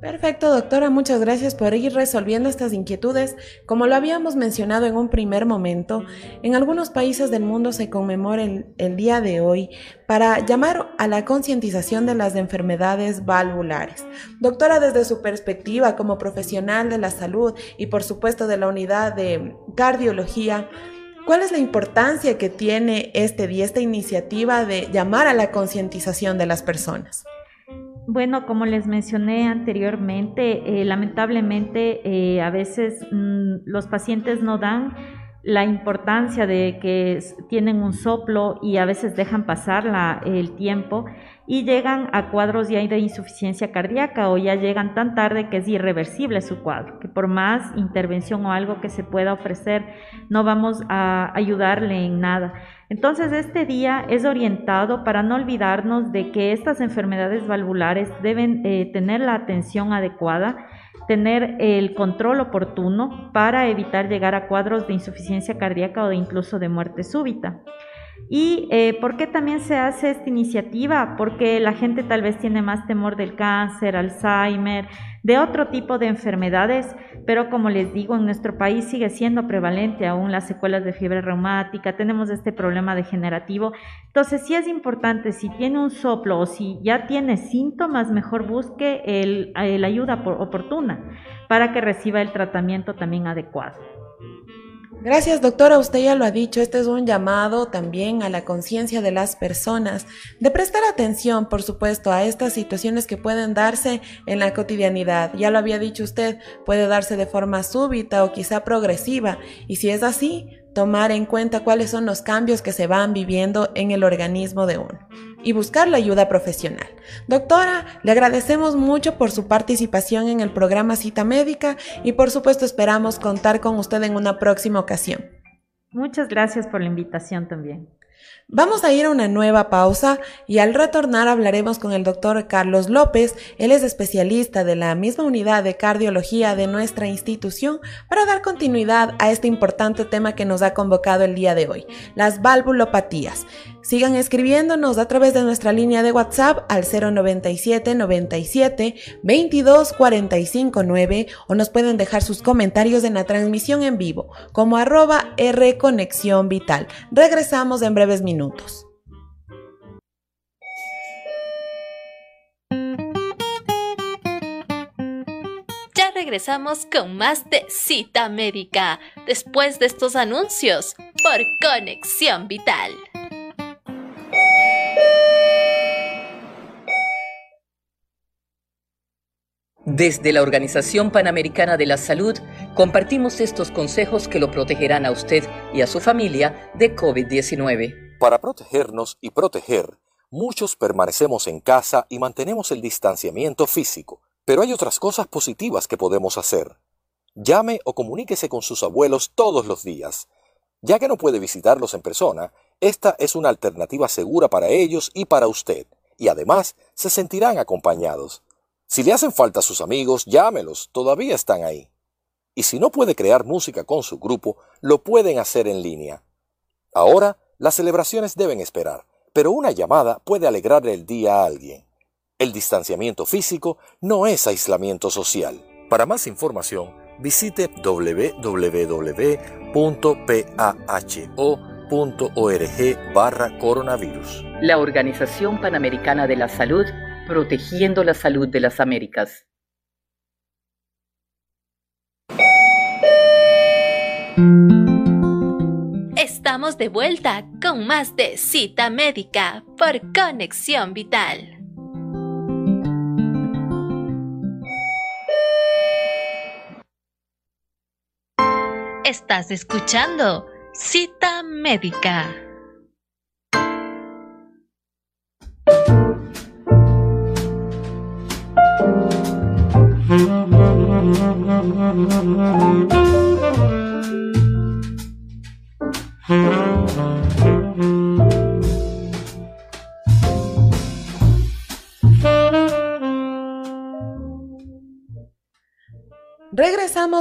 Perfecto, 0.00 0.54
doctora. 0.54 0.90
Muchas 0.90 1.20
gracias 1.20 1.56
por 1.56 1.74
ir 1.74 1.92
resolviendo 1.92 2.48
estas 2.48 2.72
inquietudes. 2.72 3.34
Como 3.66 3.88
lo 3.88 3.96
habíamos 3.96 4.36
mencionado 4.36 4.86
en 4.86 4.96
un 4.96 5.08
primer 5.08 5.44
momento, 5.44 6.04
en 6.44 6.54
algunos 6.54 6.90
países 6.90 7.32
del 7.32 7.42
mundo 7.42 7.72
se 7.72 7.90
conmemora 7.90 8.44
el, 8.44 8.96
día 8.96 9.20
de 9.20 9.40
hoy 9.40 9.70
para 10.06 10.38
llamar 10.46 10.90
a 10.98 11.08
la 11.08 11.24
concientización 11.24 12.06
de 12.06 12.14
las 12.14 12.36
enfermedades 12.36 13.24
valvulares. 13.24 14.06
Doctora, 14.38 14.78
desde 14.78 15.04
su 15.04 15.20
perspectiva 15.20 15.96
como 15.96 16.16
profesional 16.16 16.90
de 16.90 16.98
la 16.98 17.10
salud 17.10 17.54
y 17.76 17.86
por 17.86 18.04
supuesto 18.04 18.46
de 18.46 18.56
la 18.56 18.68
unidad 18.68 19.14
de 19.14 19.56
cardiología, 19.74 20.68
¿Cuál 21.26 21.42
es 21.42 21.52
la 21.52 21.58
importancia 21.58 22.38
que 22.38 22.48
tiene 22.48 23.10
este 23.12 23.46
día, 23.46 23.66
esta 23.66 23.80
iniciativa 23.80 24.64
de 24.64 24.88
llamar 24.90 25.26
a 25.26 25.34
la 25.34 25.50
concientización 25.50 26.38
de 26.38 26.46
las 26.46 26.62
personas? 26.62 27.26
Bueno, 28.10 28.46
como 28.46 28.64
les 28.64 28.86
mencioné 28.86 29.48
anteriormente, 29.48 30.80
eh, 30.80 30.84
lamentablemente 30.86 32.00
eh, 32.08 32.40
a 32.40 32.48
veces 32.48 33.06
mm, 33.12 33.66
los 33.66 33.86
pacientes 33.86 34.42
no 34.42 34.56
dan 34.56 34.96
la 35.42 35.64
importancia 35.64 36.46
de 36.46 36.78
que 36.80 37.20
tienen 37.48 37.82
un 37.82 37.92
soplo 37.92 38.58
y 38.60 38.76
a 38.78 38.84
veces 38.84 39.14
dejan 39.14 39.46
pasar 39.46 40.22
el 40.26 40.56
tiempo 40.56 41.04
y 41.46 41.64
llegan 41.64 42.10
a 42.12 42.30
cuadros 42.30 42.68
ya 42.68 42.86
de 42.86 42.98
insuficiencia 42.98 43.72
cardíaca 43.72 44.28
o 44.28 44.36
ya 44.36 44.56
llegan 44.56 44.94
tan 44.94 45.14
tarde 45.14 45.48
que 45.48 45.58
es 45.58 45.68
irreversible 45.68 46.42
su 46.42 46.62
cuadro, 46.62 46.98
que 46.98 47.08
por 47.08 47.28
más 47.28 47.72
intervención 47.76 48.44
o 48.44 48.52
algo 48.52 48.80
que 48.80 48.90
se 48.90 49.04
pueda 49.04 49.32
ofrecer, 49.32 49.86
no 50.28 50.44
vamos 50.44 50.82
a 50.88 51.32
ayudarle 51.34 52.04
en 52.04 52.20
nada. 52.20 52.52
Entonces, 52.90 53.32
este 53.32 53.64
día 53.64 54.04
es 54.08 54.24
orientado 54.24 55.04
para 55.04 55.22
no 55.22 55.36
olvidarnos 55.36 56.10
de 56.10 56.32
que 56.32 56.52
estas 56.52 56.80
enfermedades 56.80 57.46
valvulares 57.46 58.10
deben 58.22 58.66
eh, 58.66 58.90
tener 58.92 59.20
la 59.20 59.34
atención 59.34 59.92
adecuada, 59.92 60.66
tener 61.08 61.56
el 61.58 61.94
control 61.94 62.40
oportuno 62.40 63.32
para 63.32 63.68
evitar 63.68 64.08
llegar 64.08 64.34
a 64.34 64.46
cuadros 64.46 64.86
de 64.86 64.92
insuficiencia 64.92 65.58
cardíaca 65.58 66.04
o 66.04 66.08
de 66.08 66.16
incluso 66.16 66.58
de 66.58 66.68
muerte 66.68 67.02
súbita. 67.02 67.62
¿Y 68.30 68.68
eh, 68.70 68.98
por 69.00 69.16
qué 69.16 69.26
también 69.26 69.60
se 69.60 69.76
hace 69.76 70.10
esta 70.10 70.28
iniciativa? 70.28 71.14
Porque 71.16 71.60
la 71.60 71.72
gente 71.72 72.02
tal 72.02 72.20
vez 72.20 72.36
tiene 72.38 72.60
más 72.60 72.86
temor 72.86 73.16
del 73.16 73.36
cáncer, 73.36 73.96
Alzheimer, 73.96 74.86
de 75.28 75.38
otro 75.38 75.68
tipo 75.68 75.98
de 75.98 76.06
enfermedades, 76.06 76.96
pero 77.26 77.50
como 77.50 77.68
les 77.68 77.92
digo, 77.92 78.16
en 78.16 78.24
nuestro 78.24 78.56
país 78.56 78.86
sigue 78.86 79.10
siendo 79.10 79.46
prevalente 79.46 80.06
aún 80.06 80.32
las 80.32 80.48
secuelas 80.48 80.84
de 80.84 80.94
fiebre 80.94 81.20
reumática, 81.20 81.98
tenemos 81.98 82.30
este 82.30 82.50
problema 82.50 82.94
degenerativo. 82.94 83.74
Entonces, 84.06 84.46
sí 84.46 84.54
es 84.54 84.66
importante, 84.66 85.32
si 85.32 85.50
tiene 85.50 85.80
un 85.80 85.90
soplo 85.90 86.38
o 86.38 86.46
si 86.46 86.78
ya 86.82 87.06
tiene 87.06 87.36
síntomas, 87.36 88.10
mejor 88.10 88.46
busque 88.46 89.52
la 89.54 89.86
ayuda 89.86 90.14
oportuna 90.24 90.98
para 91.46 91.74
que 91.74 91.82
reciba 91.82 92.22
el 92.22 92.32
tratamiento 92.32 92.94
también 92.94 93.26
adecuado. 93.26 93.76
Gracias, 95.00 95.40
doctora. 95.40 95.78
Usted 95.78 96.00
ya 96.00 96.16
lo 96.16 96.24
ha 96.24 96.32
dicho, 96.32 96.60
este 96.60 96.80
es 96.80 96.88
un 96.88 97.06
llamado 97.06 97.66
también 97.66 98.24
a 98.24 98.28
la 98.28 98.44
conciencia 98.44 99.00
de 99.00 99.12
las 99.12 99.36
personas, 99.36 100.06
de 100.40 100.50
prestar 100.50 100.82
atención, 100.90 101.48
por 101.48 101.62
supuesto, 101.62 102.10
a 102.10 102.24
estas 102.24 102.52
situaciones 102.52 103.06
que 103.06 103.16
pueden 103.16 103.54
darse 103.54 104.00
en 104.26 104.40
la 104.40 104.52
cotidianidad. 104.52 105.32
Ya 105.34 105.52
lo 105.52 105.58
había 105.58 105.78
dicho 105.78 106.02
usted, 106.02 106.40
puede 106.66 106.88
darse 106.88 107.16
de 107.16 107.26
forma 107.26 107.62
súbita 107.62 108.24
o 108.24 108.32
quizá 108.32 108.64
progresiva, 108.64 109.38
y 109.68 109.76
si 109.76 109.88
es 109.88 110.02
así, 110.02 110.57
tomar 110.74 111.10
en 111.10 111.26
cuenta 111.26 111.60
cuáles 111.60 111.90
son 111.90 112.06
los 112.06 112.22
cambios 112.22 112.62
que 112.62 112.72
se 112.72 112.86
van 112.86 113.12
viviendo 113.12 113.70
en 113.74 113.90
el 113.90 114.04
organismo 114.04 114.66
de 114.66 114.78
uno 114.78 114.98
y 115.42 115.52
buscar 115.52 115.88
la 115.88 115.96
ayuda 115.96 116.28
profesional. 116.28 116.86
Doctora, 117.26 117.86
le 118.02 118.12
agradecemos 118.12 118.76
mucho 118.76 119.16
por 119.16 119.30
su 119.30 119.46
participación 119.46 120.28
en 120.28 120.40
el 120.40 120.50
programa 120.50 120.96
Cita 120.96 121.24
Médica 121.24 121.76
y 122.02 122.12
por 122.12 122.30
supuesto 122.30 122.64
esperamos 122.64 123.18
contar 123.18 123.60
con 123.60 123.76
usted 123.76 124.02
en 124.02 124.16
una 124.16 124.38
próxima 124.38 124.80
ocasión. 124.80 125.24
Muchas 125.92 126.28
gracias 126.28 126.66
por 126.66 126.80
la 126.80 126.86
invitación 126.86 127.48
también. 127.48 127.88
Vamos 128.50 128.82
a 128.82 128.94
ir 128.94 129.04
a 129.04 129.10
una 129.10 129.28
nueva 129.28 129.68
pausa 129.68 130.20
y 130.46 130.56
al 130.56 130.72
retornar 130.72 131.28
hablaremos 131.28 131.78
con 131.78 131.92
el 131.92 132.02
doctor 132.02 132.48
Carlos 132.48 132.88
López. 132.88 133.36
Él 133.58 133.72
es 133.72 133.82
especialista 133.82 134.64
de 134.64 134.74
la 134.74 134.94
misma 134.94 135.24
unidad 135.24 135.62
de 135.62 135.76
cardiología 135.76 136.56
de 136.56 136.66
nuestra 136.66 137.06
institución 137.06 137.78
para 138.08 138.24
dar 138.24 138.40
continuidad 138.40 139.14
a 139.18 139.30
este 139.30 139.48
importante 139.48 140.06
tema 140.06 140.34
que 140.34 140.46
nos 140.46 140.62
ha 140.62 140.72
convocado 140.72 141.24
el 141.24 141.34
día 141.34 141.54
de 141.54 141.68
hoy, 141.68 141.84
las 142.14 142.40
valvulopatías. 142.40 143.44
Sigan 143.88 144.16
escribiéndonos 144.16 144.98
a 144.98 145.08
través 145.08 145.32
de 145.32 145.44
nuestra 145.44 145.72
línea 145.72 146.02
de 146.02 146.12
WhatsApp 146.12 146.70
al 146.70 146.84
097 146.84 147.94
97 147.94 148.96
22 149.22 149.94
45 149.94 150.82
9 150.82 151.26
o 151.46 151.54
nos 151.54 151.70
pueden 151.70 151.96
dejar 151.96 152.22
sus 152.22 152.42
comentarios 152.42 153.02
en 153.04 153.14
la 153.14 153.24
transmisión 153.24 153.82
en 153.82 153.96
vivo 153.96 154.30
como 154.52 154.76
arroba 154.76 155.32
R 155.38 155.78
Conexión 155.78 156.50
Vital. 156.50 156.86
Regresamos 157.10 157.80
en 157.80 157.94
breves 157.94 158.20
minutos. 158.20 158.84
Ya 165.94 166.10
regresamos 166.14 166.86
con 166.92 167.16
más 167.16 167.48
de 167.48 167.64
Cita 167.70 168.28
Médica 168.28 169.00
después 169.26 169.78
de 169.78 169.86
estos 169.86 170.14
anuncios 170.14 170.94
por 171.22 171.40
Conexión 171.62 172.48
Vital. 172.48 172.92
Desde 179.90 180.34
la 180.34 180.42
Organización 180.42 181.10
Panamericana 181.10 181.78
de 181.78 181.86
la 181.86 181.96
Salud, 181.96 182.34
compartimos 182.74 183.40
estos 183.40 183.70
consejos 183.70 184.28
que 184.28 184.38
lo 184.38 184.50
protegerán 184.50 185.06
a 185.06 185.10
usted 185.10 185.48
y 185.72 185.80
a 185.80 185.86
su 185.86 185.98
familia 185.98 186.70
de 186.74 186.94
COVID-19. 186.94 188.18
Para 188.18 188.38
protegernos 188.38 189.16
y 189.22 189.30
proteger, 189.30 189.96
muchos 190.28 190.76
permanecemos 190.76 191.46
en 191.46 191.60
casa 191.60 192.04
y 192.10 192.18
mantenemos 192.18 192.70
el 192.70 192.82
distanciamiento 192.82 193.66
físico, 193.66 194.20
pero 194.44 194.60
hay 194.60 194.74
otras 194.74 194.98
cosas 194.98 195.26
positivas 195.26 195.88
que 195.88 195.96
podemos 195.96 196.36
hacer. 196.36 196.76
Llame 197.34 197.80
o 197.86 197.94
comuníquese 197.94 198.50
con 198.50 198.60
sus 198.60 198.82
abuelos 198.82 199.32
todos 199.34 199.64
los 199.64 199.84
días. 199.84 200.28
Ya 200.82 200.98
que 200.98 201.08
no 201.08 201.16
puede 201.16 201.38
visitarlos 201.38 201.94
en 201.94 202.02
persona, 202.02 202.52
esta 202.82 203.16
es 203.18 203.34
una 203.34 203.48
alternativa 203.48 204.06
segura 204.08 204.48
para 204.48 204.68
ellos 204.68 205.10
y 205.14 205.24
para 205.24 205.48
usted, 205.48 205.86
y 206.18 206.28
además 206.28 206.76
se 206.92 207.08
sentirán 207.08 207.56
acompañados. 207.56 208.42
Si 208.88 209.02
le 209.02 209.12
hacen 209.12 209.32
falta 209.32 209.60
a 209.60 209.62
sus 209.62 209.82
amigos, 209.82 210.24
llámelos, 210.24 210.88
todavía 210.92 211.34
están 211.34 211.62
ahí. 211.62 211.90
Y 212.54 212.62
si 212.62 212.80
no 212.80 212.90
puede 212.90 213.14
crear 213.14 213.44
música 213.44 213.84
con 213.84 214.02
su 214.02 214.18
grupo, 214.18 214.56
lo 214.80 215.04
pueden 215.04 215.38
hacer 215.38 215.68
en 215.68 215.82
línea. 215.82 216.24
Ahora, 216.94 217.36
las 217.58 217.74
celebraciones 217.74 218.34
deben 218.34 218.60
esperar, 218.60 219.04
pero 219.34 219.52
una 219.52 219.72
llamada 219.72 220.20
puede 220.24 220.46
alegrarle 220.48 220.94
el 220.94 221.04
día 221.04 221.34
a 221.34 221.44
alguien. 221.44 221.86
El 222.38 222.52
distanciamiento 222.52 223.26
físico 223.26 223.76
no 224.00 224.26
es 224.26 224.46
aislamiento 224.46 225.10
social. 225.10 225.62
Para 225.90 226.06
más 226.06 226.26
información, 226.26 226.96
visite 227.18 227.68
www.paho.org 227.84 228.72
barra 233.14 233.58
coronavirus. 233.58 234.44
La 234.62 234.78
Organización 234.78 235.60
Panamericana 235.60 236.26
de 236.26 236.36
la 236.36 236.48
Salud, 236.48 236.86
protegiendo 237.28 238.02
la 238.02 238.14
salud 238.14 238.48
de 238.48 238.60
las 238.60 238.80
Américas. 238.80 239.46
Estamos 246.16 246.78
de 246.78 246.88
vuelta 246.88 247.44
con 247.62 247.86
más 247.86 248.16
de 248.16 248.38
cita 248.38 248.88
médica 248.90 249.62
por 249.76 250.00
Conexión 250.12 250.94
Vital. 250.94 251.54
Estás 259.04 259.50
escuchando 259.50 260.46
Cita 260.72 261.42
Médica. 261.42 262.47
Mm-hmm. 271.98 272.97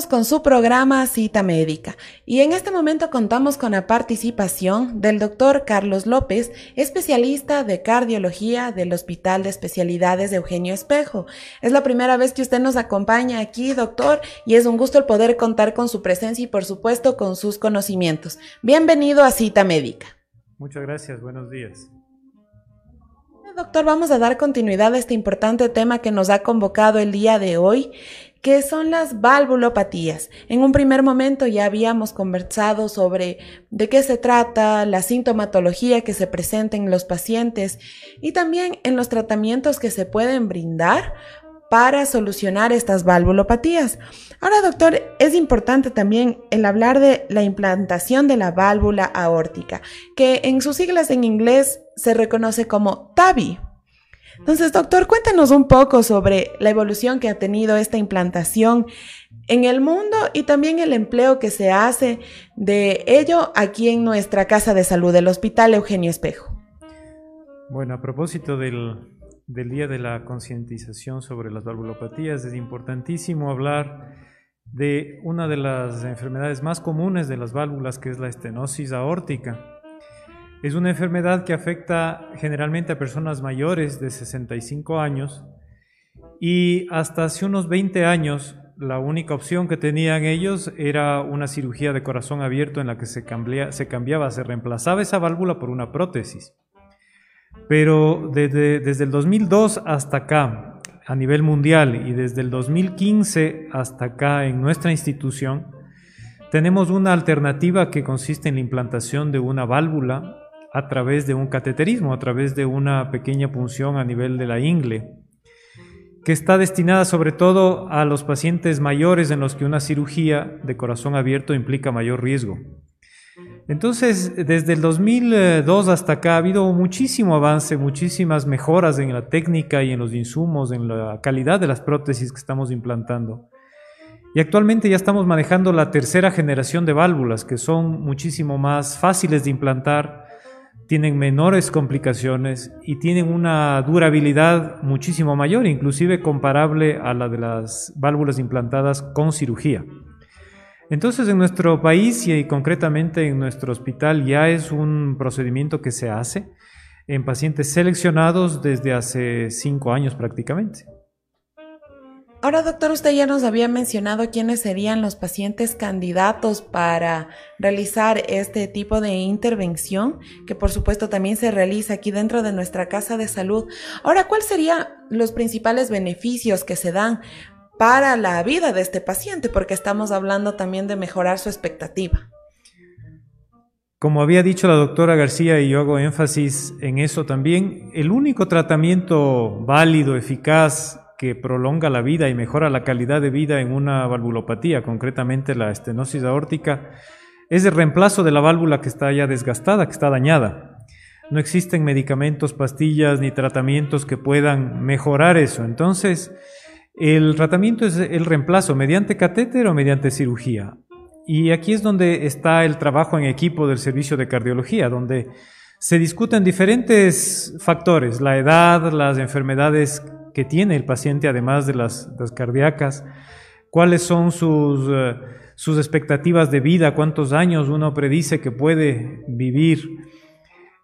Con 0.06 0.26
su 0.26 0.44
programa 0.44 1.08
Cita 1.08 1.42
Médica 1.42 1.98
y 2.24 2.42
en 2.42 2.54
este 2.54 2.70
momento 2.70 3.10
contamos 3.10 3.58
con 3.58 3.72
la 3.72 3.88
participación 3.88 5.02
del 5.02 5.18
doctor 5.18 5.66
Carlos 5.66 6.06
López, 6.06 6.52
especialista 6.76 7.64
de 7.64 7.82
cardiología 7.82 8.72
del 8.72 8.94
Hospital 8.94 9.42
de 9.42 9.50
Especialidades 9.50 10.30
de 10.30 10.38
Eugenio 10.38 10.76
Espejo. 10.76 11.26
Es 11.64 11.72
la 11.72 11.82
primera 11.82 12.16
vez 12.16 12.32
que 12.32 12.44
usted 12.44 12.60
nos 12.60 12.76
acompaña 12.76 13.40
aquí, 13.40 13.74
doctor, 13.74 14.22
y 14.46 14.54
es 14.54 14.68
un 14.68 14.78
gusto 14.78 15.00
el 15.00 15.06
poder 15.06 15.36
contar 15.36 15.74
con 15.74 15.90
su 15.90 16.04
presencia 16.04 16.44
y 16.44 16.48
por 16.48 16.64
supuesto 16.64 17.18
con 17.18 17.36
sus 17.36 17.58
conocimientos. 17.58 18.38
Bienvenido 18.62 19.24
a 19.24 19.32
Cita 19.32 19.64
Médica. 19.64 20.06
Muchas 20.60 20.84
gracias, 20.84 21.20
buenos 21.22 21.50
días. 21.50 21.90
Doctor, 23.58 23.86
vamos 23.86 24.12
a 24.12 24.20
dar 24.20 24.38
continuidad 24.38 24.94
a 24.94 25.00
este 25.00 25.16
importante 25.16 25.68
tema 25.68 25.98
que 25.98 26.12
nos 26.12 26.30
ha 26.30 26.44
convocado 26.44 27.00
el 27.00 27.12
día 27.12 27.40
de 27.40 27.58
hoy 27.58 27.92
¿Qué 28.42 28.62
son 28.62 28.92
las 28.92 29.22
valvulopatías? 29.22 30.30
En 30.48 30.62
un 30.62 30.72
primer 30.72 31.04
momento 31.04 31.48
ya 31.48 31.66
habíamos 31.66 32.14
conversado 32.14 32.90
sobre 32.90 33.40
de 33.70 33.90
qué 33.90 34.04
se 34.04 34.18
trata, 34.18 34.86
la 34.86 35.02
sintomatología 35.02 36.02
que 36.02 36.14
se 36.14 36.28
presenta 36.28 36.78
en 36.78 36.92
los 36.92 37.04
pacientes 37.06 37.80
y 38.22 38.32
también 38.32 38.80
en 38.84 38.96
los 38.96 39.10
tratamientos 39.10 39.80
que 39.80 39.92
se 39.92 40.06
pueden 40.06 40.48
brindar 40.48 41.14
para 41.70 42.06
solucionar 42.06 42.72
estas 42.72 43.04
valvulopatías. 43.04 44.00
Ahora, 44.40 44.62
doctor, 44.62 45.02
es 45.20 45.34
importante 45.34 45.90
también 45.92 46.40
el 46.52 46.66
hablar 46.66 47.00
de 47.00 47.26
la 47.30 47.44
implantación 47.44 48.28
de 48.28 48.38
la 48.38 48.52
válvula 48.52 49.06
aórtica, 49.06 49.82
que 50.16 50.42
en 50.44 50.62
sus 50.62 50.78
siglas 50.78 51.10
en 51.12 51.24
inglés 51.24 51.82
se 51.96 52.14
reconoce 52.14 52.68
como 52.68 53.12
TAVI. 53.16 53.60
Entonces, 54.40 54.72
doctor, 54.72 55.08
cuéntenos 55.08 55.52
un 55.52 55.68
poco 55.68 56.04
sobre 56.04 56.52
la 56.60 56.70
evolución 56.70 57.20
que 57.20 57.30
ha 57.30 57.40
tenido 57.40 57.76
esta 57.78 57.98
implantación 57.98 58.86
en 59.48 59.64
el 59.64 59.82
mundo 59.82 60.18
y 60.34 60.44
también 60.44 60.80
el 60.80 60.94
empleo 60.94 61.40
que 61.40 61.50
se 61.50 61.72
hace 61.72 62.20
de 62.56 63.04
ello 63.08 63.52
aquí 63.56 63.90
en 63.90 64.04
nuestra 64.04 64.46
casa 64.46 64.74
de 64.74 64.84
salud, 64.84 65.16
el 65.16 65.28
Hospital 65.28 65.74
Eugenio 65.74 66.10
Espejo. 66.10 66.56
Bueno, 67.70 67.96
a 67.96 68.02
propósito 68.02 68.58
del, 68.58 68.96
del 69.48 69.70
Día 69.70 69.88
de 69.88 70.00
la 70.00 70.24
Concientización 70.24 71.22
sobre 71.22 71.52
las 71.52 71.64
valvulopatías, 71.64 72.46
es 72.46 72.54
importantísimo 72.54 73.52
hablar 73.52 74.16
de 74.74 75.20
una 75.24 75.48
de 75.48 75.58
las 75.58 76.04
enfermedades 76.04 76.62
más 76.62 76.82
comunes 76.82 77.28
de 77.28 77.38
las 77.38 77.54
válvulas, 77.54 78.00
que 78.00 78.10
es 78.10 78.20
la 78.20 78.28
estenosis 78.28 78.92
aórtica. 78.92 79.77
Es 80.64 80.74
una 80.74 80.90
enfermedad 80.90 81.44
que 81.44 81.54
afecta 81.54 82.32
generalmente 82.36 82.92
a 82.92 82.98
personas 82.98 83.44
mayores 83.44 84.00
de 84.00 84.10
65 84.10 85.00
años 85.00 85.46
y 86.40 86.88
hasta 86.90 87.26
hace 87.26 87.46
unos 87.46 87.70
20 87.70 88.06
años 88.06 88.56
la 88.76 88.98
única 88.98 89.36
opción 89.36 89.68
que 89.68 89.78
tenían 89.78 90.24
ellos 90.24 90.74
era 90.76 91.22
una 91.22 91.48
cirugía 91.48 91.94
de 91.94 92.02
corazón 92.02 92.42
abierto 92.42 92.82
en 92.82 92.88
la 92.88 92.98
que 92.98 93.06
se, 93.06 93.24
se 93.70 93.88
cambiaba, 93.88 94.32
se 94.32 94.44
reemplazaba 94.44 95.04
esa 95.04 95.20
válvula 95.20 95.60
por 95.60 95.70
una 95.70 95.92
prótesis. 95.92 96.56
Pero 97.70 98.32
desde, 98.34 98.80
desde 98.80 99.04
el 99.04 99.12
2002 99.12 99.84
hasta 99.86 100.18
acá, 100.18 100.80
a 101.06 101.16
nivel 101.16 101.44
mundial, 101.44 102.08
y 102.08 102.14
desde 102.14 102.42
el 102.42 102.50
2015 102.50 103.70
hasta 103.72 104.06
acá 104.06 104.46
en 104.46 104.62
nuestra 104.62 104.92
institución, 104.92 105.68
tenemos 106.52 106.90
una 106.90 107.14
alternativa 107.14 107.92
que 107.92 108.04
consiste 108.04 108.50
en 108.50 108.56
la 108.56 108.62
implantación 108.62 109.32
de 109.32 109.40
una 109.40 109.66
válvula 109.66 110.47
a 110.74 110.88
través 110.88 111.28
de 111.28 111.34
un 111.34 111.48
cateterismo, 111.48 112.14
a 112.14 112.20
través 112.20 112.56
de 112.56 112.66
una 112.66 113.12
pequeña 113.12 113.52
punción 113.52 113.98
a 113.98 114.04
nivel 114.04 114.38
de 114.38 114.48
la 114.48 114.60
ingle, 114.60 115.10
que 116.24 116.34
está 116.34 116.58
destinada 116.58 117.06
sobre 117.06 117.32
todo 117.32 117.88
a 117.90 118.04
los 118.06 118.24
pacientes 118.24 118.80
mayores 118.80 119.32
en 119.32 119.40
los 119.40 119.56
que 119.56 119.66
una 119.66 119.80
cirugía 119.80 120.60
de 120.64 120.76
corazón 120.76 121.16
abierto 121.16 121.54
implica 121.54 121.92
mayor 121.92 122.22
riesgo. 122.22 122.58
Entonces, 123.68 124.34
desde 124.36 124.74
el 124.74 124.82
2002 124.82 125.88
hasta 125.90 126.14
acá 126.14 126.36
ha 126.36 126.38
habido 126.38 126.72
muchísimo 126.74 127.36
avance, 127.36 127.76
muchísimas 127.78 128.46
mejoras 128.46 128.98
en 129.00 129.14
la 129.14 129.28
técnica 129.28 129.84
y 129.84 129.92
en 129.92 130.00
los 130.00 130.14
insumos, 130.14 130.72
en 130.72 130.88
la 130.88 131.20
calidad 131.22 131.60
de 131.60 131.68
las 131.68 131.82
prótesis 131.82 132.32
que 132.32 132.40
estamos 132.40 132.72
implantando. 132.72 133.50
Y 134.34 134.40
actualmente 134.40 134.90
ya 134.90 134.96
estamos 134.96 135.26
manejando 135.26 135.74
la 135.74 135.92
tercera 135.92 136.32
generación 136.32 136.86
de 136.86 136.94
válvulas, 136.94 137.44
que 137.44 137.58
son 137.58 138.02
muchísimo 138.02 138.58
más 138.58 138.98
fáciles 138.98 139.44
de 139.44 139.50
implantar, 139.50 140.27
tienen 140.88 141.18
menores 141.18 141.70
complicaciones 141.70 142.74
y 142.82 142.98
tienen 143.00 143.28
una 143.28 143.82
durabilidad 143.82 144.82
muchísimo 144.84 145.36
mayor, 145.36 145.68
inclusive 145.68 146.22
comparable 146.22 146.98
a 146.98 147.14
la 147.14 147.30
de 147.30 147.38
las 147.38 147.94
válvulas 147.96 148.40
implantadas 148.40 149.02
con 149.02 149.32
cirugía. 149.32 149.86
Entonces 150.90 151.28
en 151.28 151.38
nuestro 151.38 151.82
país 151.82 152.28
y 152.28 152.46
concretamente 152.46 153.28
en 153.28 153.40
nuestro 153.40 153.72
hospital 153.74 154.26
ya 154.26 154.48
es 154.48 154.72
un 154.72 155.18
procedimiento 155.18 155.82
que 155.82 155.92
se 155.92 156.10
hace 156.10 156.48
en 157.08 157.26
pacientes 157.26 157.72
seleccionados 157.72 158.62
desde 158.62 158.94
hace 158.94 159.52
cinco 159.52 159.92
años 159.92 160.16
prácticamente. 160.16 160.86
Ahora, 162.48 162.62
doctor, 162.62 162.92
usted 162.92 163.12
ya 163.12 163.28
nos 163.28 163.44
había 163.44 163.68
mencionado 163.68 164.32
quiénes 164.32 164.62
serían 164.62 165.02
los 165.02 165.18
pacientes 165.18 165.76
candidatos 165.76 166.62
para 166.62 167.28
realizar 167.60 168.24
este 168.30 168.70
tipo 168.70 169.02
de 169.02 169.16
intervención, 169.16 170.20
que 170.46 170.56
por 170.56 170.72
supuesto 170.72 171.10
también 171.10 171.36
se 171.36 171.52
realiza 171.52 171.96
aquí 171.96 172.10
dentro 172.10 172.44
de 172.44 172.54
nuestra 172.54 172.88
casa 172.88 173.18
de 173.18 173.28
salud. 173.28 173.66
Ahora, 174.02 174.30
¿cuáles 174.30 174.48
serían 174.48 174.88
los 175.10 175.34
principales 175.34 175.90
beneficios 175.90 176.64
que 176.64 176.78
se 176.78 176.94
dan 176.94 177.20
para 177.78 178.16
la 178.16 178.42
vida 178.44 178.72
de 178.72 178.80
este 178.80 179.02
paciente? 179.02 179.50
Porque 179.50 179.74
estamos 179.74 180.12
hablando 180.12 180.54
también 180.54 180.88
de 180.88 180.96
mejorar 180.96 181.40
su 181.40 181.50
expectativa. 181.50 182.30
Como 184.00 184.22
había 184.22 184.42
dicho 184.42 184.70
la 184.70 184.76
doctora 184.76 185.18
García, 185.18 185.60
y 185.60 185.68
yo 185.68 185.82
hago 185.82 186.00
énfasis 186.00 186.76
en 186.80 187.00
eso 187.00 187.26
también, 187.26 187.92
el 187.94 188.10
único 188.10 188.48
tratamiento 188.48 189.66
válido, 189.66 190.16
eficaz, 190.16 191.02
que 191.18 191.36
prolonga 191.36 191.90
la 191.90 192.02
vida 192.02 192.30
y 192.30 192.36
mejora 192.36 192.70
la 192.70 192.84
calidad 192.84 193.22
de 193.22 193.32
vida 193.32 193.60
en 193.60 193.72
una 193.72 194.06
valvulopatía, 194.08 194.84
concretamente 194.84 195.56
la 195.56 195.72
estenosis 195.72 196.24
aórtica, 196.24 196.92
es 197.50 197.66
el 197.66 197.72
reemplazo 197.72 198.24
de 198.24 198.32
la 198.32 198.42
válvula 198.42 198.82
que 198.82 198.90
está 198.90 199.12
ya 199.12 199.26
desgastada, 199.26 199.86
que 199.86 199.94
está 199.94 200.10
dañada. 200.10 200.78
No 201.32 201.40
existen 201.40 201.84
medicamentos, 201.84 202.54
pastillas 202.54 203.20
ni 203.20 203.32
tratamientos 203.32 204.06
que 204.06 204.18
puedan 204.18 204.84
mejorar 204.84 205.38
eso. 205.38 205.66
Entonces, 205.66 206.34
el 206.96 207.36
tratamiento 207.36 207.86
es 207.86 207.98
el 207.98 208.26
reemplazo 208.26 208.76
mediante 208.76 209.18
catéter 209.18 209.68
o 209.68 209.74
mediante 209.74 210.12
cirugía. 210.12 210.78
Y 211.26 211.52
aquí 211.52 211.74
es 211.74 211.82
donde 211.82 212.26
está 212.26 212.64
el 212.64 212.78
trabajo 212.78 213.18
en 213.18 213.26
equipo 213.26 213.68
del 213.68 213.80
servicio 213.80 214.18
de 214.18 214.28
cardiología, 214.28 214.88
donde 214.88 215.28
se 215.80 216.00
discuten 216.00 216.44
diferentes 216.44 217.56
factores, 217.60 218.22
la 218.22 218.38
edad, 218.38 218.92
las 218.92 219.18
enfermedades 219.18 220.02
que 220.38 220.46
tiene 220.46 220.76
el 220.76 220.86
paciente, 220.86 221.28
además 221.28 221.66
de 221.66 221.74
las, 221.74 222.12
cardíacas, 222.36 223.04
cuáles 223.72 224.04
son 224.04 224.32
sus, 224.32 224.88
eh, 224.88 225.16
sus 225.56 225.80
expectativas 225.80 226.52
de 226.52 226.60
vida, 226.60 226.94
cuántos 226.94 227.34
años 227.34 227.70
uno 227.70 227.96
predice 227.96 228.40
que 228.40 228.52
puede 228.52 229.24
vivir, 229.28 229.98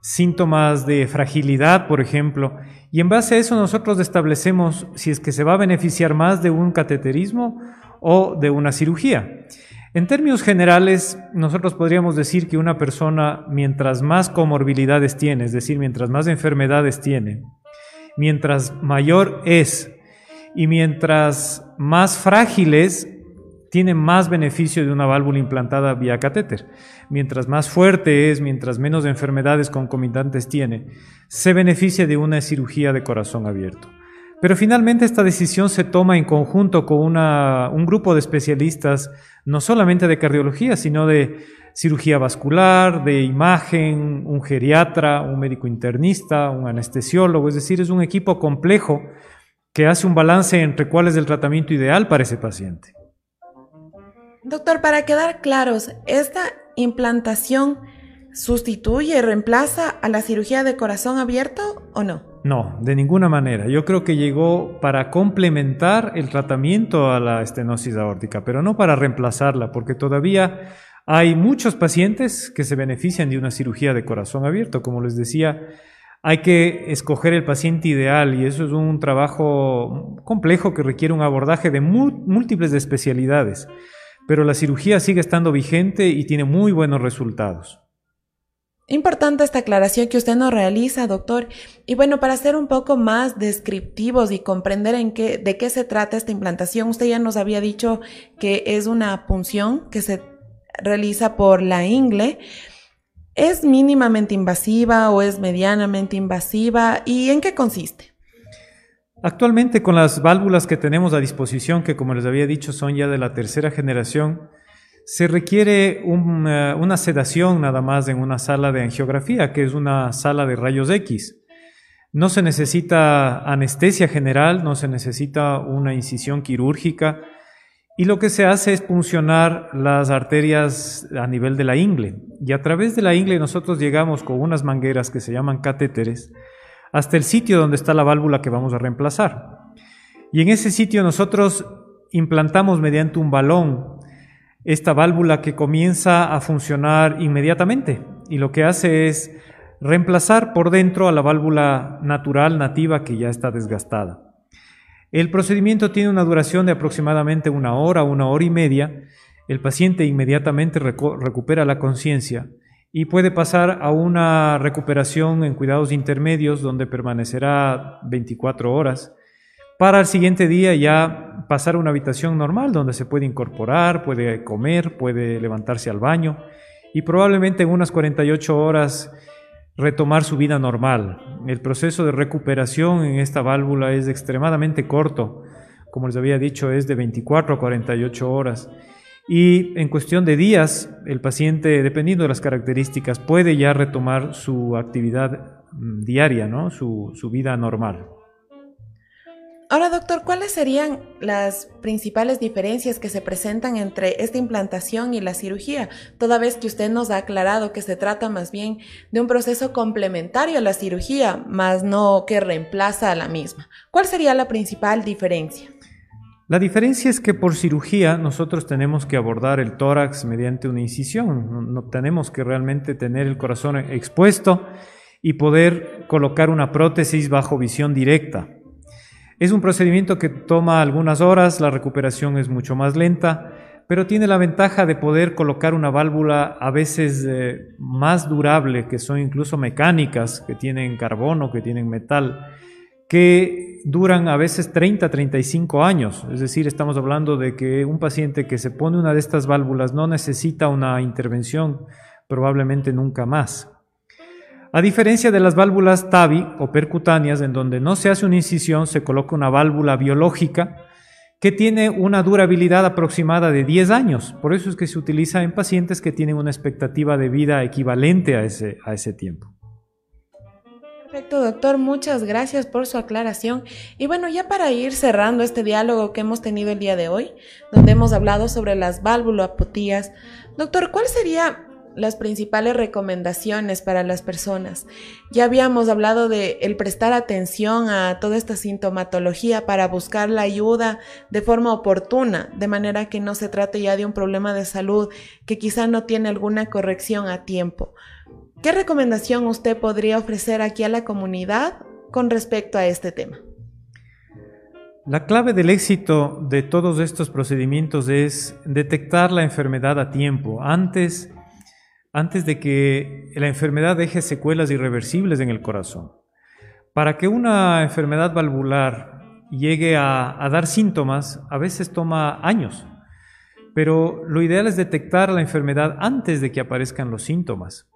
síntomas 0.02 0.88
de 0.88 1.06
fragilidad, 1.06 1.88
por 1.88 2.02
ejemplo, 2.02 2.58
y 2.92 3.00
en 3.00 3.10
base 3.10 3.36
a 3.36 3.38
eso 3.38 3.56
nosotros 3.56 4.00
establecemos 4.00 4.88
si 4.96 5.12
es 5.12 5.20
que 5.20 5.32
se 5.32 5.44
va 5.44 5.54
a 5.54 5.58
beneficiar 5.58 6.16
más 6.16 6.42
de 6.42 6.50
un 6.50 6.72
cateterismo 6.72 7.62
o 8.02 8.36
de 8.36 8.50
una 8.50 8.72
cirugía. 8.72 9.46
En 9.94 10.08
términos 10.08 10.42
generales, 10.42 11.20
nosotros 11.36 11.76
podríamos 11.76 12.16
decir 12.16 12.48
que 12.48 12.58
una 12.58 12.80
persona, 12.80 13.46
mientras 13.50 14.02
más 14.02 14.32
comorbilidades 14.32 15.16
tiene, 15.16 15.44
es 15.44 15.52
decir, 15.52 15.78
mientras 15.78 16.10
más 16.10 16.26
enfermedades 16.26 17.02
tiene, 17.02 17.44
mientras 18.18 18.74
mayor 18.82 19.42
es 19.46 19.92
y 20.56 20.68
mientras 20.68 21.66
más 21.78 22.18
frágil 22.18 22.74
es, 22.74 23.08
tiene 23.72 23.96
más 23.96 24.30
beneficio 24.30 24.86
de 24.86 24.92
una 24.92 25.08
válvula 25.08 25.40
implantada 25.40 25.96
vía 25.96 26.20
catéter. 26.20 26.68
Mientras 27.10 27.48
más 27.48 27.70
fuerte 27.70 28.30
es, 28.30 28.40
mientras 28.40 28.78
menos 28.78 29.04
enfermedades 29.06 29.72
concomitantes 29.72 30.48
tiene, 30.48 30.86
se 31.28 31.54
beneficia 31.54 32.06
de 32.06 32.18
una 32.18 32.40
cirugía 32.42 32.94
de 32.94 33.02
corazón 33.02 33.48
abierto. 33.48 33.90
Pero 34.44 34.56
finalmente 34.56 35.06
esta 35.06 35.24
decisión 35.24 35.70
se 35.70 35.86
toma 35.86 36.18
en 36.18 36.26
conjunto 36.26 36.86
con 36.86 37.00
un 37.18 37.86
grupo 37.88 38.14
de 38.14 38.20
especialistas, 38.20 39.10
no 39.46 39.60
solamente 39.60 40.08
de 40.08 40.20
cardiología, 40.20 40.76
sino 40.76 41.08
de 41.08 41.38
cirugía 41.74 42.18
vascular, 42.18 43.04
de 43.04 43.22
imagen, 43.22 44.24
un 44.26 44.42
geriatra, 44.42 45.22
un 45.22 45.40
médico 45.40 45.68
internista, 45.68 46.50
un 46.50 46.68
anestesiólogo, 46.68 47.50
es 47.50 47.56
decir, 47.56 47.82
es 47.82 47.90
un 47.90 48.02
equipo 48.02 48.40
complejo 48.40 49.02
que 49.74 49.88
hace 49.88 50.06
un 50.06 50.14
balance 50.14 50.62
entre 50.62 50.88
cuál 50.88 51.08
es 51.08 51.16
el 51.16 51.26
tratamiento 51.26 51.74
ideal 51.74 52.08
para 52.08 52.24
ese 52.24 52.38
paciente. 52.38 52.94
Doctor, 54.44 54.82
para 54.82 55.06
quedar 55.06 55.42
claros, 55.42 55.92
¿esta 56.06 56.42
implantación 56.76 57.80
sustituye, 58.34 59.22
reemplaza 59.22 59.90
a 59.90 60.10
la 60.10 60.22
cirugía 60.22 60.64
de 60.64 60.76
corazón 60.76 61.18
abierto 61.18 61.84
o 61.94 62.04
no? 62.04 62.24
No, 62.44 62.78
de 62.82 62.96
ninguna 62.96 63.30
manera. 63.30 63.68
Yo 63.68 63.86
creo 63.86 64.04
que 64.04 64.18
llegó 64.18 64.80
para 64.82 65.10
complementar 65.12 66.12
el 66.16 66.30
tratamiento 66.30 67.12
a 67.12 67.20
la 67.20 67.42
estenosis 67.42 67.96
aórtica, 67.96 68.44
pero 68.44 68.62
no 68.62 68.76
para 68.76 68.98
reemplazarla, 68.98 69.72
porque 69.72 69.96
todavía 69.96 70.74
hay 71.06 71.36
muchos 71.36 71.76
pacientes 71.76 72.50
que 72.50 72.64
se 72.64 72.76
benefician 72.76 73.30
de 73.30 73.38
una 73.38 73.52
cirugía 73.52 73.94
de 73.94 74.06
corazón 74.06 74.46
abierto. 74.46 74.82
Como 74.82 75.02
les 75.02 75.16
decía, 75.16 75.68
hay 76.22 76.42
que 76.42 76.92
escoger 76.92 77.34
el 77.34 77.44
paciente 77.44 77.90
ideal 77.90 78.36
y 78.36 78.46
eso 78.46 78.66
es 78.66 78.72
un 78.72 79.00
trabajo 79.00 80.22
complejo 80.24 80.74
que 80.74 80.84
requiere 80.84 81.14
un 81.14 81.22
abordaje 81.22 81.70
de 81.70 81.82
múltiples 81.82 82.72
especialidades, 82.72 83.68
pero 84.28 84.46
la 84.46 84.54
cirugía 84.54 85.02
sigue 85.02 85.20
estando 85.20 85.52
vigente 85.52 86.08
y 86.08 86.26
tiene 86.26 86.46
muy 86.46 86.72
buenos 86.72 87.02
resultados. 87.02 87.82
Importante 88.88 89.46
esta 89.46 89.60
aclaración 89.60 90.08
que 90.08 90.18
usted 90.18 90.36
nos 90.36 90.54
realiza, 90.54 91.08
doctor. 91.08 91.48
Y 91.86 91.96
bueno, 91.96 92.20
para 92.20 92.36
ser 92.36 92.58
un 92.58 92.68
poco 92.68 92.98
más 92.98 93.40
descriptivos 93.40 94.32
y 94.32 94.40
comprender 94.40 94.94
en 94.96 95.14
qué, 95.14 95.38
de 95.38 95.58
qué 95.58 95.70
se 95.70 95.86
trata 95.86 96.18
esta 96.18 96.34
implantación, 96.34 96.90
usted 96.90 97.06
ya 97.06 97.18
nos 97.18 97.38
había 97.38 97.62
dicho 97.62 98.02
que 98.40 98.64
es 98.66 98.88
una 98.88 99.26
punción 99.26 99.90
que 99.90 100.02
se 100.02 100.33
realiza 100.82 101.36
por 101.36 101.62
la 101.62 101.86
ingle. 101.86 102.40
¿Es 103.36 103.64
mínimamente 103.64 104.36
invasiva 104.36 105.10
o 105.10 105.22
es 105.22 105.40
medianamente 105.40 106.16
invasiva? 106.16 107.02
¿Y 107.06 107.30
en 107.30 107.42
qué 107.42 107.56
consiste? 107.56 108.14
Actualmente 109.24 109.82
con 109.82 109.96
las 109.96 110.22
válvulas 110.22 110.68
que 110.68 110.78
tenemos 110.78 111.14
a 111.14 111.20
disposición, 111.20 111.84
que 111.84 111.96
como 111.96 112.14
les 112.14 112.26
había 112.26 112.46
dicho 112.46 112.74
son 112.74 112.96
ya 112.96 113.08
de 113.08 113.18
la 113.18 113.34
tercera 113.34 113.72
generación, 113.72 114.50
se 115.06 115.28
requiere 115.28 116.02
eh, 116.02 116.04
una 116.06 116.98
sedación 116.98 117.62
nada 117.62 117.82
más 117.82 118.08
en 118.08 118.20
una 118.20 118.38
sala 118.38 118.72
de 118.72 118.82
angiografía, 118.82 119.52
que 119.54 119.64
es 119.64 119.74
una 119.74 120.12
sala 120.14 120.46
de 120.46 120.56
rayos 120.56 120.90
X. 120.90 121.40
No 122.12 122.30
se 122.30 122.42
necesita 122.42 123.40
anestesia 123.40 124.08
general, 124.08 124.64
no 124.64 124.76
se 124.76 124.88
necesita 124.88 125.58
una 125.58 125.94
incisión 125.94 126.42
quirúrgica 126.42 127.22
y 127.98 128.06
lo 128.06 128.18
que 128.18 128.30
se 128.30 128.46
hace 128.46 128.74
es 128.74 128.82
puncionar 128.82 129.70
las 129.74 130.10
arterias 130.10 131.08
a 131.16 131.28
nivel 131.28 131.58
de 131.58 131.64
la 131.64 131.76
ingle. 131.76 132.16
Y 132.44 132.54
a 132.54 132.62
través 132.62 132.96
de 132.96 133.04
la 133.04 133.14
ingle 133.14 133.38
nosotros 133.38 133.80
llegamos 133.80 134.24
con 134.24 134.42
unas 134.42 134.64
mangueras 134.64 135.12
que 135.12 135.20
se 135.20 135.32
llaman 135.32 135.60
catéteres 135.60 136.32
hasta 136.92 137.18
el 137.18 137.24
sitio 137.24 137.60
donde 137.60 137.76
está 137.76 137.94
la 137.94 138.04
válvula 138.04 138.42
que 138.42 138.50
vamos 138.50 138.74
a 138.74 138.78
reemplazar. 138.78 139.60
Y 140.32 140.42
en 140.42 140.50
ese 140.50 140.72
sitio 140.72 141.04
nosotros 141.04 141.66
implantamos 142.12 142.80
mediante 142.80 143.20
un 143.20 143.32
balón 143.32 144.00
esta 144.64 144.94
válvula 144.94 145.42
que 145.42 145.56
comienza 145.56 146.34
a 146.34 146.40
funcionar 146.40 147.22
inmediatamente 147.22 148.02
y 148.30 148.38
lo 148.38 148.52
que 148.52 148.64
hace 148.64 149.08
es 149.08 149.36
reemplazar 149.82 150.54
por 150.54 150.70
dentro 150.70 151.08
a 151.08 151.12
la 151.12 151.22
válvula 151.22 152.00
natural 152.02 152.58
nativa 152.58 153.04
que 153.04 153.18
ya 153.18 153.30
está 153.30 153.52
desgastada. 153.52 154.23
El 155.14 155.30
procedimiento 155.30 155.92
tiene 155.92 156.10
una 156.10 156.24
duración 156.24 156.66
de 156.66 156.72
aproximadamente 156.72 157.52
una 157.52 157.76
hora, 157.76 158.02
una 158.02 158.28
hora 158.28 158.46
y 158.46 158.50
media. 158.50 159.04
El 159.48 159.60
paciente 159.60 160.06
inmediatamente 160.06 160.80
recupera 160.80 161.66
la 161.66 161.78
conciencia 161.78 162.48
y 162.92 163.06
puede 163.06 163.30
pasar 163.30 163.78
a 163.84 163.92
una 163.92 164.58
recuperación 164.58 165.44
en 165.44 165.54
cuidados 165.54 165.92
intermedios 165.92 166.64
donde 166.64 166.88
permanecerá 166.88 168.00
24 168.06 168.74
horas 168.74 169.14
para 169.78 170.00
el 170.00 170.08
siguiente 170.08 170.48
día 170.48 170.74
ya 170.74 171.46
pasar 171.48 171.76
a 171.76 171.78
una 171.78 171.92
habitación 171.92 172.36
normal 172.38 172.72
donde 172.72 172.94
se 172.94 173.06
puede 173.06 173.28
incorporar, 173.28 174.04
puede 174.04 174.44
comer, 174.44 174.98
puede 174.98 175.40
levantarse 175.40 175.92
al 175.92 176.00
baño 176.00 176.38
y 176.92 177.04
probablemente 177.04 177.62
en 177.62 177.70
unas 177.70 177.92
48 177.92 178.58
horas 178.58 179.12
retomar 179.78 180.24
su 180.24 180.38
vida 180.38 180.60
normal. 180.60 181.40
El 181.48 181.62
proceso 181.62 182.06
de 182.06 182.12
recuperación 182.12 183.06
en 183.06 183.20
esta 183.20 183.42
válvula 183.42 183.94
es 183.94 184.08
extremadamente 184.08 184.88
corto, 184.88 185.44
como 185.92 186.08
les 186.08 186.18
había 186.18 186.40
dicho, 186.40 186.72
es 186.72 186.88
de 186.88 186.96
24 186.96 187.56
a 187.56 187.60
48 187.60 188.32
horas. 188.32 188.70
Y 189.28 189.80
en 189.80 189.90
cuestión 189.90 190.26
de 190.26 190.36
días, 190.36 190.90
el 191.06 191.22
paciente, 191.22 191.84
dependiendo 191.84 192.24
de 192.24 192.30
las 192.30 192.42
características, 192.42 193.20
puede 193.20 193.56
ya 193.58 193.74
retomar 193.74 194.34
su 194.34 194.76
actividad 194.76 195.62
mm, 195.72 196.04
diaria, 196.04 196.48
¿no? 196.48 196.72
su, 196.72 197.12
su 197.14 197.30
vida 197.30 197.56
normal. 197.58 198.08
Ahora, 199.74 199.90
doctor, 199.90 200.22
¿cuáles 200.24 200.52
serían 200.52 201.00
las 201.20 201.68
principales 201.82 202.40
diferencias 202.40 203.00
que 203.00 203.10
se 203.10 203.22
presentan 203.22 203.76
entre 203.76 204.22
esta 204.24 204.38
implantación 204.38 205.16
y 205.16 205.20
la 205.20 205.34
cirugía? 205.34 205.90
Toda 206.20 206.38
vez 206.38 206.58
que 206.58 206.68
usted 206.68 206.92
nos 206.92 207.10
ha 207.10 207.18
aclarado 207.18 207.74
que 207.74 207.82
se 207.82 207.96
trata 207.96 208.30
más 208.30 208.52
bien 208.52 208.78
de 209.12 209.20
un 209.20 209.26
proceso 209.26 209.74
complementario 209.74 210.60
a 210.60 210.62
la 210.62 210.74
cirugía, 210.74 211.44
más 211.48 211.82
no 211.82 212.26
que 212.28 212.40
reemplaza 212.40 213.10
a 213.12 213.16
la 213.16 213.28
misma. 213.28 213.68
¿Cuál 213.90 214.06
sería 214.06 214.36
la 214.36 214.48
principal 214.48 215.04
diferencia? 215.04 215.72
La 216.48 216.60
diferencia 216.60 217.10
es 217.10 217.20
que 217.20 217.34
por 217.34 217.56
cirugía 217.56 218.16
nosotros 218.20 218.68
tenemos 218.68 219.08
que 219.08 219.18
abordar 219.18 219.60
el 219.60 219.78
tórax 219.78 220.24
mediante 220.24 220.68
una 220.68 220.82
incisión, 220.82 221.74
no 221.74 221.90
tenemos 221.90 222.30
que 222.30 222.44
realmente 222.44 222.94
tener 222.94 223.26
el 223.26 223.40
corazón 223.40 223.78
expuesto 223.78 224.68
y 225.24 225.34
poder 225.34 226.06
colocar 226.08 226.52
una 226.52 226.72
prótesis 226.72 227.28
bajo 227.28 227.58
visión 227.58 227.96
directa. 227.96 228.60
Es 229.40 229.52
un 229.52 229.62
procedimiento 229.62 230.20
que 230.20 230.30
toma 230.30 230.82
algunas 230.82 231.22
horas, 231.22 231.60
la 231.60 231.72
recuperación 231.72 232.38
es 232.38 232.50
mucho 232.50 232.76
más 232.76 232.96
lenta, 232.96 233.54
pero 233.88 234.08
tiene 234.08 234.28
la 234.28 234.38
ventaja 234.38 234.86
de 234.86 234.96
poder 234.96 235.36
colocar 235.36 235.74
una 235.74 235.90
válvula 235.90 236.58
a 236.60 236.72
veces 236.72 237.26
eh, 237.28 237.76
más 237.80 238.30
durable, 238.30 238.88
que 238.88 239.00
son 239.00 239.20
incluso 239.20 239.58
mecánicas, 239.58 240.42
que 240.42 240.56
tienen 240.56 240.98
carbono, 240.98 241.52
que 241.52 241.62
tienen 241.62 241.90
metal, 241.90 242.48
que 243.10 243.82
duran 243.84 244.28
a 244.28 244.38
veces 244.38 244.72
30, 244.72 245.10
35 245.10 245.84
años. 245.84 246.26
Es 246.32 246.40
decir, 246.40 246.68
estamos 246.68 246.98
hablando 246.98 247.36
de 247.36 247.56
que 247.56 247.86
un 247.86 248.00
paciente 248.00 248.48
que 248.48 248.58
se 248.58 248.72
pone 248.72 248.98
una 248.98 249.14
de 249.14 249.20
estas 249.20 249.48
válvulas 249.48 249.94
no 249.94 250.08
necesita 250.08 250.70
una 250.70 251.02
intervención 251.02 251.86
probablemente 252.28 252.94
nunca 252.94 253.26
más. 253.26 253.73
A 254.76 254.82
diferencia 254.82 255.30
de 255.30 255.40
las 255.40 255.54
válvulas 255.54 256.10
TAVI 256.10 256.48
o 256.58 256.72
percutáneas, 256.72 257.42
en 257.42 257.54
donde 257.54 257.80
no 257.80 257.96
se 257.96 258.10
hace 258.10 258.26
una 258.26 258.38
incisión, 258.38 258.88
se 258.88 259.04
coloca 259.04 259.36
una 259.36 259.52
válvula 259.52 259.98
biológica 259.98 260.78
que 261.40 261.52
tiene 261.52 261.92
una 261.92 262.24
durabilidad 262.24 262.84
aproximada 262.84 263.52
de 263.52 263.66
10 263.66 263.92
años. 263.92 264.34
Por 264.42 264.52
eso 264.52 264.72
es 264.72 264.76
que 264.76 264.88
se 264.88 264.98
utiliza 264.98 265.44
en 265.44 265.52
pacientes 265.52 266.02
que 266.02 266.12
tienen 266.12 266.38
una 266.38 266.50
expectativa 266.50 267.18
de 267.18 267.30
vida 267.30 267.64
equivalente 267.64 268.36
a 268.36 268.46
ese, 268.46 268.80
a 268.84 268.96
ese 268.96 269.14
tiempo. 269.14 269.54
Perfecto, 271.04 271.44
doctor. 271.44 271.78
Muchas 271.78 272.24
gracias 272.24 272.66
por 272.66 272.88
su 272.88 272.98
aclaración. 272.98 273.66
Y 274.00 274.08
bueno, 274.08 274.28
ya 274.28 274.48
para 274.48 274.72
ir 274.72 274.92
cerrando 274.94 275.44
este 275.44 275.64
diálogo 275.64 276.14
que 276.14 276.22
hemos 276.22 276.42
tenido 276.42 276.72
el 276.72 276.80
día 276.80 276.96
de 276.96 277.10
hoy, 277.10 277.34
donde 277.72 277.92
hemos 277.92 278.12
hablado 278.12 278.48
sobre 278.48 278.74
las 278.74 279.04
válvulopatías, 279.04 280.12
doctor, 280.58 280.90
¿cuál 280.90 281.06
sería 281.06 281.68
las 281.96 282.16
principales 282.16 282.76
recomendaciones 282.76 283.82
para 283.82 284.04
las 284.04 284.22
personas. 284.22 284.86
Ya 285.32 285.46
habíamos 285.46 285.90
hablado 285.90 286.30
de 286.30 286.60
el 286.62 286.76
prestar 286.76 287.14
atención 287.14 287.90
a 287.90 288.20
toda 288.20 288.38
esta 288.38 288.56
sintomatología 288.56 289.66
para 289.66 289.88
buscar 289.88 290.30
la 290.30 290.42
ayuda 290.42 291.00
de 291.30 291.42
forma 291.42 291.74
oportuna, 291.74 292.50
de 292.56 292.68
manera 292.68 293.10
que 293.10 293.20
no 293.20 293.36
se 293.36 293.50
trate 293.50 293.82
ya 293.82 293.98
de 293.98 294.06
un 294.06 294.14
problema 294.14 294.54
de 294.54 294.66
salud 294.66 295.10
que 295.46 295.58
quizá 295.58 295.88
no 295.88 296.04
tiene 296.04 296.30
alguna 296.30 296.68
corrección 296.68 297.28
a 297.28 297.46
tiempo. 297.46 297.94
¿Qué 298.62 298.72
recomendación 298.72 299.46
usted 299.48 299.78
podría 299.78 300.18
ofrecer 300.18 300.62
aquí 300.62 300.84
a 300.84 300.90
la 300.90 301.04
comunidad 301.04 301.80
con 302.12 302.30
respecto 302.30 302.78
a 302.78 302.86
este 302.86 303.12
tema? 303.12 303.40
La 305.06 305.26
clave 305.26 305.52
del 305.52 305.70
éxito 305.70 306.40
de 306.50 306.64
todos 306.64 307.00
estos 307.00 307.30
procedimientos 307.30 308.08
es 308.08 308.58
detectar 308.64 309.34
la 309.34 309.44
enfermedad 309.44 310.00
a 310.00 310.12
tiempo, 310.12 310.64
antes, 310.64 311.30
antes 312.14 312.46
de 312.46 312.60
que 312.60 313.32
la 313.36 313.48
enfermedad 313.48 313.98
deje 313.98 314.22
secuelas 314.22 314.70
irreversibles 314.70 315.40
en 315.40 315.50
el 315.50 315.62
corazón. 315.62 316.12
Para 316.94 317.18
que 317.18 317.28
una 317.28 317.82
enfermedad 317.82 318.34
valvular 318.34 319.48
llegue 319.50 319.98
a, 319.98 320.48
dar 320.52 320.68
síntomas, 320.68 321.42
a 321.50 321.58
veces 321.58 321.92
toma 321.92 322.40
años, 322.44 322.86
pero 323.74 324.22
lo 324.28 324.44
ideal 324.44 324.68
es 324.68 324.78
detectar 324.78 325.32
la 325.32 325.42
enfermedad 325.42 325.98
antes 326.00 326.40
de 326.40 326.52
que 326.52 326.60
aparezcan 326.60 327.10
los 327.10 327.24
síntomas. 327.24 327.90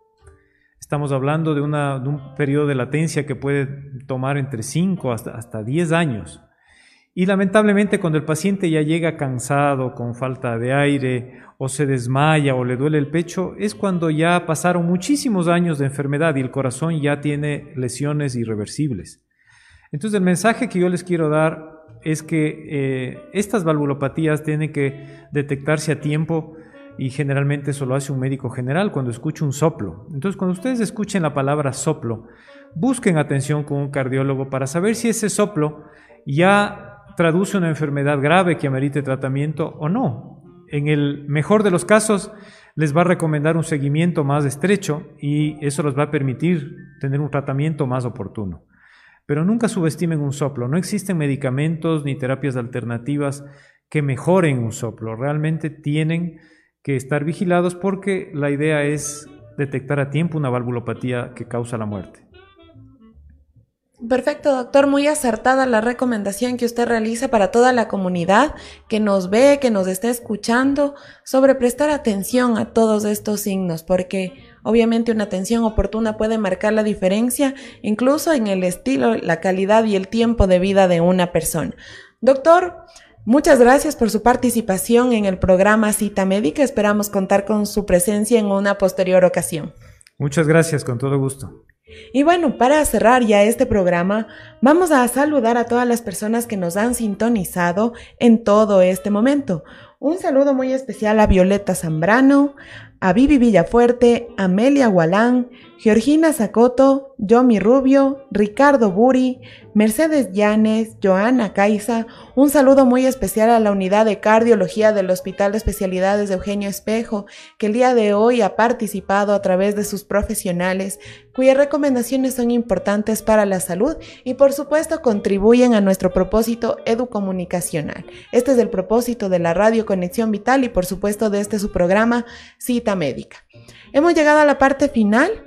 Estamos 0.79 1.11
hablando 1.11 1.53
de, 1.53 1.61
un 1.61 2.35
periodo 2.35 2.65
de 2.65 2.75
latencia 2.75 3.27
que 3.27 3.35
puede 3.35 3.67
tomar 4.07 4.37
entre 4.37 4.63
5 4.63 5.11
hasta, 5.11 5.31
hasta 5.31 5.63
10 5.63 5.91
años. 5.91 6.41
Y 7.13 7.27
lamentablemente 7.27 7.99
cuando 7.99 8.17
el 8.17 8.25
paciente 8.25 8.69
ya 8.69 8.81
llega 8.81 9.17
cansado, 9.17 9.93
con 9.93 10.15
falta 10.15 10.57
de 10.57 10.73
aire, 10.73 11.41
o 11.57 11.69
se 11.69 11.85
desmaya 11.85 12.55
o 12.55 12.63
le 12.63 12.77
duele 12.77 12.97
el 12.97 13.09
pecho, 13.09 13.55
es 13.57 13.73
cuando 13.73 14.09
ya 14.09 14.45
pasaron 14.45 14.85
muchísimos 14.85 15.47
años 15.47 15.79
de 15.79 15.85
enfermedad 15.85 16.35
y 16.35 16.41
el 16.41 16.51
corazón 16.51 17.01
ya 17.01 17.19
tiene 17.19 17.73
lesiones 17.75 18.35
irreversibles. 18.35 19.23
Entonces 19.91 20.17
el 20.17 20.23
mensaje 20.23 20.69
que 20.69 20.79
yo 20.79 20.89
les 20.89 21.03
quiero 21.03 21.29
dar 21.29 21.77
es 22.03 22.21
que 22.21 22.65
eh, 22.69 23.29
estas 23.33 23.63
valvulopatías 23.63 24.43
tienen 24.43 24.71
que 24.71 25.25
detectarse 25.31 25.93
a 25.93 25.99
tiempo 25.99 26.55
y 26.97 27.09
generalmente 27.09 27.71
eso 27.71 27.85
lo 27.85 27.95
hace 27.95 28.11
un 28.11 28.19
médico 28.19 28.49
general 28.49 28.91
cuando 28.91 29.11
escucha 29.11 29.45
un 29.45 29.53
soplo. 29.53 30.07
Entonces, 30.13 30.37
cuando 30.37 30.53
ustedes 30.53 30.79
escuchen 30.79 31.21
la 31.21 31.33
palabra 31.33 31.73
soplo, 31.73 32.27
busquen 32.75 33.17
atención 33.17 33.63
con 33.63 33.77
un 33.77 33.91
cardiólogo 33.91 34.49
para 34.49 34.67
saber 34.67 34.95
si 34.95 35.09
ese 35.09 35.29
soplo 35.29 35.85
ya 36.25 37.03
traduce 37.15 37.57
una 37.57 37.69
enfermedad 37.69 38.19
grave 38.19 38.57
que 38.57 38.67
amerite 38.67 39.01
tratamiento 39.01 39.75
o 39.79 39.89
no. 39.89 40.36
En 40.69 40.87
el 40.87 41.25
mejor 41.27 41.63
de 41.63 41.71
los 41.71 41.85
casos, 41.85 42.31
les 42.75 42.95
va 42.95 43.01
a 43.01 43.05
recomendar 43.05 43.57
un 43.57 43.63
seguimiento 43.63 44.23
más 44.23 44.45
estrecho 44.45 45.07
y 45.19 45.57
eso 45.65 45.81
les 45.83 45.97
va 45.97 46.03
a 46.03 46.11
permitir 46.11 46.75
tener 46.99 47.21
un 47.21 47.31
tratamiento 47.31 47.87
más 47.87 48.05
oportuno. 48.05 48.63
Pero 49.25 49.43
nunca 49.43 49.67
subestimen 49.67 50.21
un 50.21 50.31
soplo. 50.31 50.67
No 50.67 50.77
existen 50.77 51.17
medicamentos 51.17 52.05
ni 52.05 52.15
terapias 52.15 52.55
alternativas 52.55 53.43
que 53.89 54.01
mejoren 54.01 54.59
un 54.59 54.71
soplo. 54.71 55.15
Realmente 55.15 55.69
tienen 55.69 56.39
que 56.83 56.95
estar 56.95 57.25
vigilados 57.25 57.75
porque 57.75 58.31
la 58.33 58.51
idea 58.51 58.83
es 58.83 59.27
detectar 59.57 59.99
a 59.99 60.09
tiempo 60.09 60.37
una 60.37 60.49
valvulopatía 60.49 61.33
que 61.35 61.47
causa 61.47 61.77
la 61.77 61.85
muerte. 61.85 62.26
Perfecto, 64.07 64.55
doctor. 64.55 64.85
Muy 64.85 65.07
acertada 65.07 65.65
la 65.65 65.81
recomendación 65.81 66.57
que 66.57 66.65
usted 66.65 66.87
realiza 66.87 67.29
para 67.29 67.49
toda 67.49 67.73
la 67.73 67.87
comunidad 67.87 68.53
que 68.87 68.99
nos 68.99 69.31
ve, 69.31 69.57
que 69.59 69.71
nos 69.71 69.87
está 69.87 70.09
escuchando, 70.09 70.93
sobre 71.25 71.55
prestar 71.55 71.89
atención 71.89 72.59
a 72.59 72.73
todos 72.73 73.05
estos 73.05 73.41
signos, 73.41 73.81
porque 73.81 74.33
obviamente 74.61 75.11
una 75.11 75.23
atención 75.23 75.63
oportuna 75.63 76.15
puede 76.15 76.37
marcar 76.37 76.73
la 76.73 76.83
diferencia, 76.83 77.55
incluso 77.81 78.33
en 78.33 78.45
el 78.45 78.63
estilo, 78.63 79.15
la 79.15 79.39
calidad 79.39 79.83
y 79.85 79.95
el 79.95 80.09
tiempo 80.09 80.45
de 80.45 80.59
vida 80.59 80.87
de 80.87 81.01
una 81.01 81.31
persona. 81.31 81.75
Doctor, 82.21 82.85
Muchas 83.29 83.59
gracias 83.59 83.97
por 83.97 84.09
su 84.09 84.23
participación 84.23 85.11
en 85.11 85.25
el 85.25 85.37
programa 85.37 85.91
Cita 85.91 86.23
Médica. 86.23 86.63
Esperamos 86.63 87.09
contar 87.09 87.43
con 87.43 87.65
su 87.65 87.85
presencia 87.85 88.39
en 88.39 88.45
una 88.45 88.77
posterior 88.77 89.25
ocasión. 89.25 89.73
Muchas 90.17 90.47
gracias, 90.47 90.85
con 90.85 90.97
todo 90.97 91.19
gusto. 91.19 91.65
Y 92.13 92.23
bueno, 92.23 92.57
para 92.57 92.83
cerrar 92.85 93.23
ya 93.23 93.43
este 93.43 93.65
programa, 93.65 94.27
vamos 94.61 94.91
a 94.91 95.07
saludar 95.07 95.57
a 95.57 95.65
todas 95.65 95.87
las 95.87 96.01
personas 96.01 96.45
que 96.45 96.57
nos 96.57 96.75
han 96.75 96.95
sintonizado 96.95 97.93
en 98.19 98.43
todo 98.43 98.81
este 98.81 99.09
momento. 99.09 99.63
Un 99.99 100.17
saludo 100.17 100.53
muy 100.53 100.73
especial 100.73 101.19
a 101.19 101.27
Violeta 101.27 101.75
Zambrano, 101.75 102.55
a 102.99 103.13
Vivi 103.13 103.37
Villafuerte, 103.37 104.27
Amelia 104.37 104.87
Gualán, 104.87 105.49
Georgina 105.79 106.33
Zacoto, 106.33 107.13
Yomi 107.19 107.59
Rubio, 107.59 108.25
Ricardo 108.31 108.91
Buri, 108.91 109.41
Mercedes 109.75 110.31
Llanes, 110.31 110.97
Joana 111.03 111.53
Caiza, 111.53 112.07
un 112.35 112.49
saludo 112.49 112.87
muy 112.87 113.05
especial 113.05 113.51
a 113.51 113.59
la 113.59 113.71
unidad 113.71 114.05
de 114.05 114.19
cardiología 114.19 114.91
del 114.91 115.11
Hospital 115.11 115.51
de 115.51 115.59
Especialidades 115.59 116.29
de 116.29 116.35
Eugenio 116.35 116.67
Espejo, 116.67 117.27
que 117.59 117.67
el 117.67 117.73
día 117.73 117.93
de 117.93 118.15
hoy 118.15 118.41
ha 118.41 118.55
participado 118.55 119.35
a 119.35 119.41
través 119.43 119.75
de 119.75 119.83
sus 119.83 120.03
profesionales, 120.03 120.99
cuyas 121.35 121.55
recomendaciones 121.55 122.33
son 122.33 122.49
importantes 122.49 123.21
para 123.21 123.45
la 123.45 123.59
salud 123.59 123.97
y 124.23 124.33
por 124.33 124.53
supuesto 124.53 125.03
contribuyen 125.03 125.75
a 125.75 125.81
nuestro 125.81 126.11
propósito 126.11 126.77
educomunicacional. 126.85 128.03
Este 128.31 128.53
es 128.53 128.57
el 128.57 128.71
propósito 128.71 129.29
de 129.29 129.37
la 129.37 129.53
Radio 129.53 129.85
Conexión 129.85 130.31
Vital 130.31 130.63
y 130.63 130.69
por 130.69 130.87
supuesto 130.87 131.29
de 131.29 131.39
este 131.39 131.59
su 131.59 131.71
programa 131.71 132.25
Cita 132.57 132.95
Médica. 132.95 133.45
Hemos 133.93 134.15
llegado 134.15 134.39
a 134.39 134.45
la 134.45 134.57
parte 134.57 134.89
final 134.89 135.46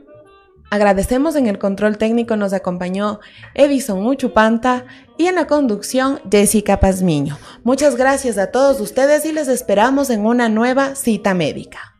Agradecemos 0.70 1.34
en 1.34 1.48
el 1.48 1.58
control 1.58 1.98
técnico 1.98 2.36
nos 2.36 2.52
acompañó 2.52 3.18
Edison 3.54 4.06
Uchupanta 4.06 4.86
y 5.18 5.26
en 5.26 5.34
la 5.34 5.48
conducción 5.48 6.20
Jessica 6.30 6.78
Pazmiño. 6.78 7.38
Muchas 7.64 7.96
gracias 7.96 8.38
a 8.38 8.52
todos 8.52 8.80
ustedes 8.80 9.24
y 9.24 9.32
les 9.32 9.48
esperamos 9.48 10.10
en 10.10 10.24
una 10.24 10.48
nueva 10.48 10.94
cita 10.94 11.34
médica. 11.34 11.99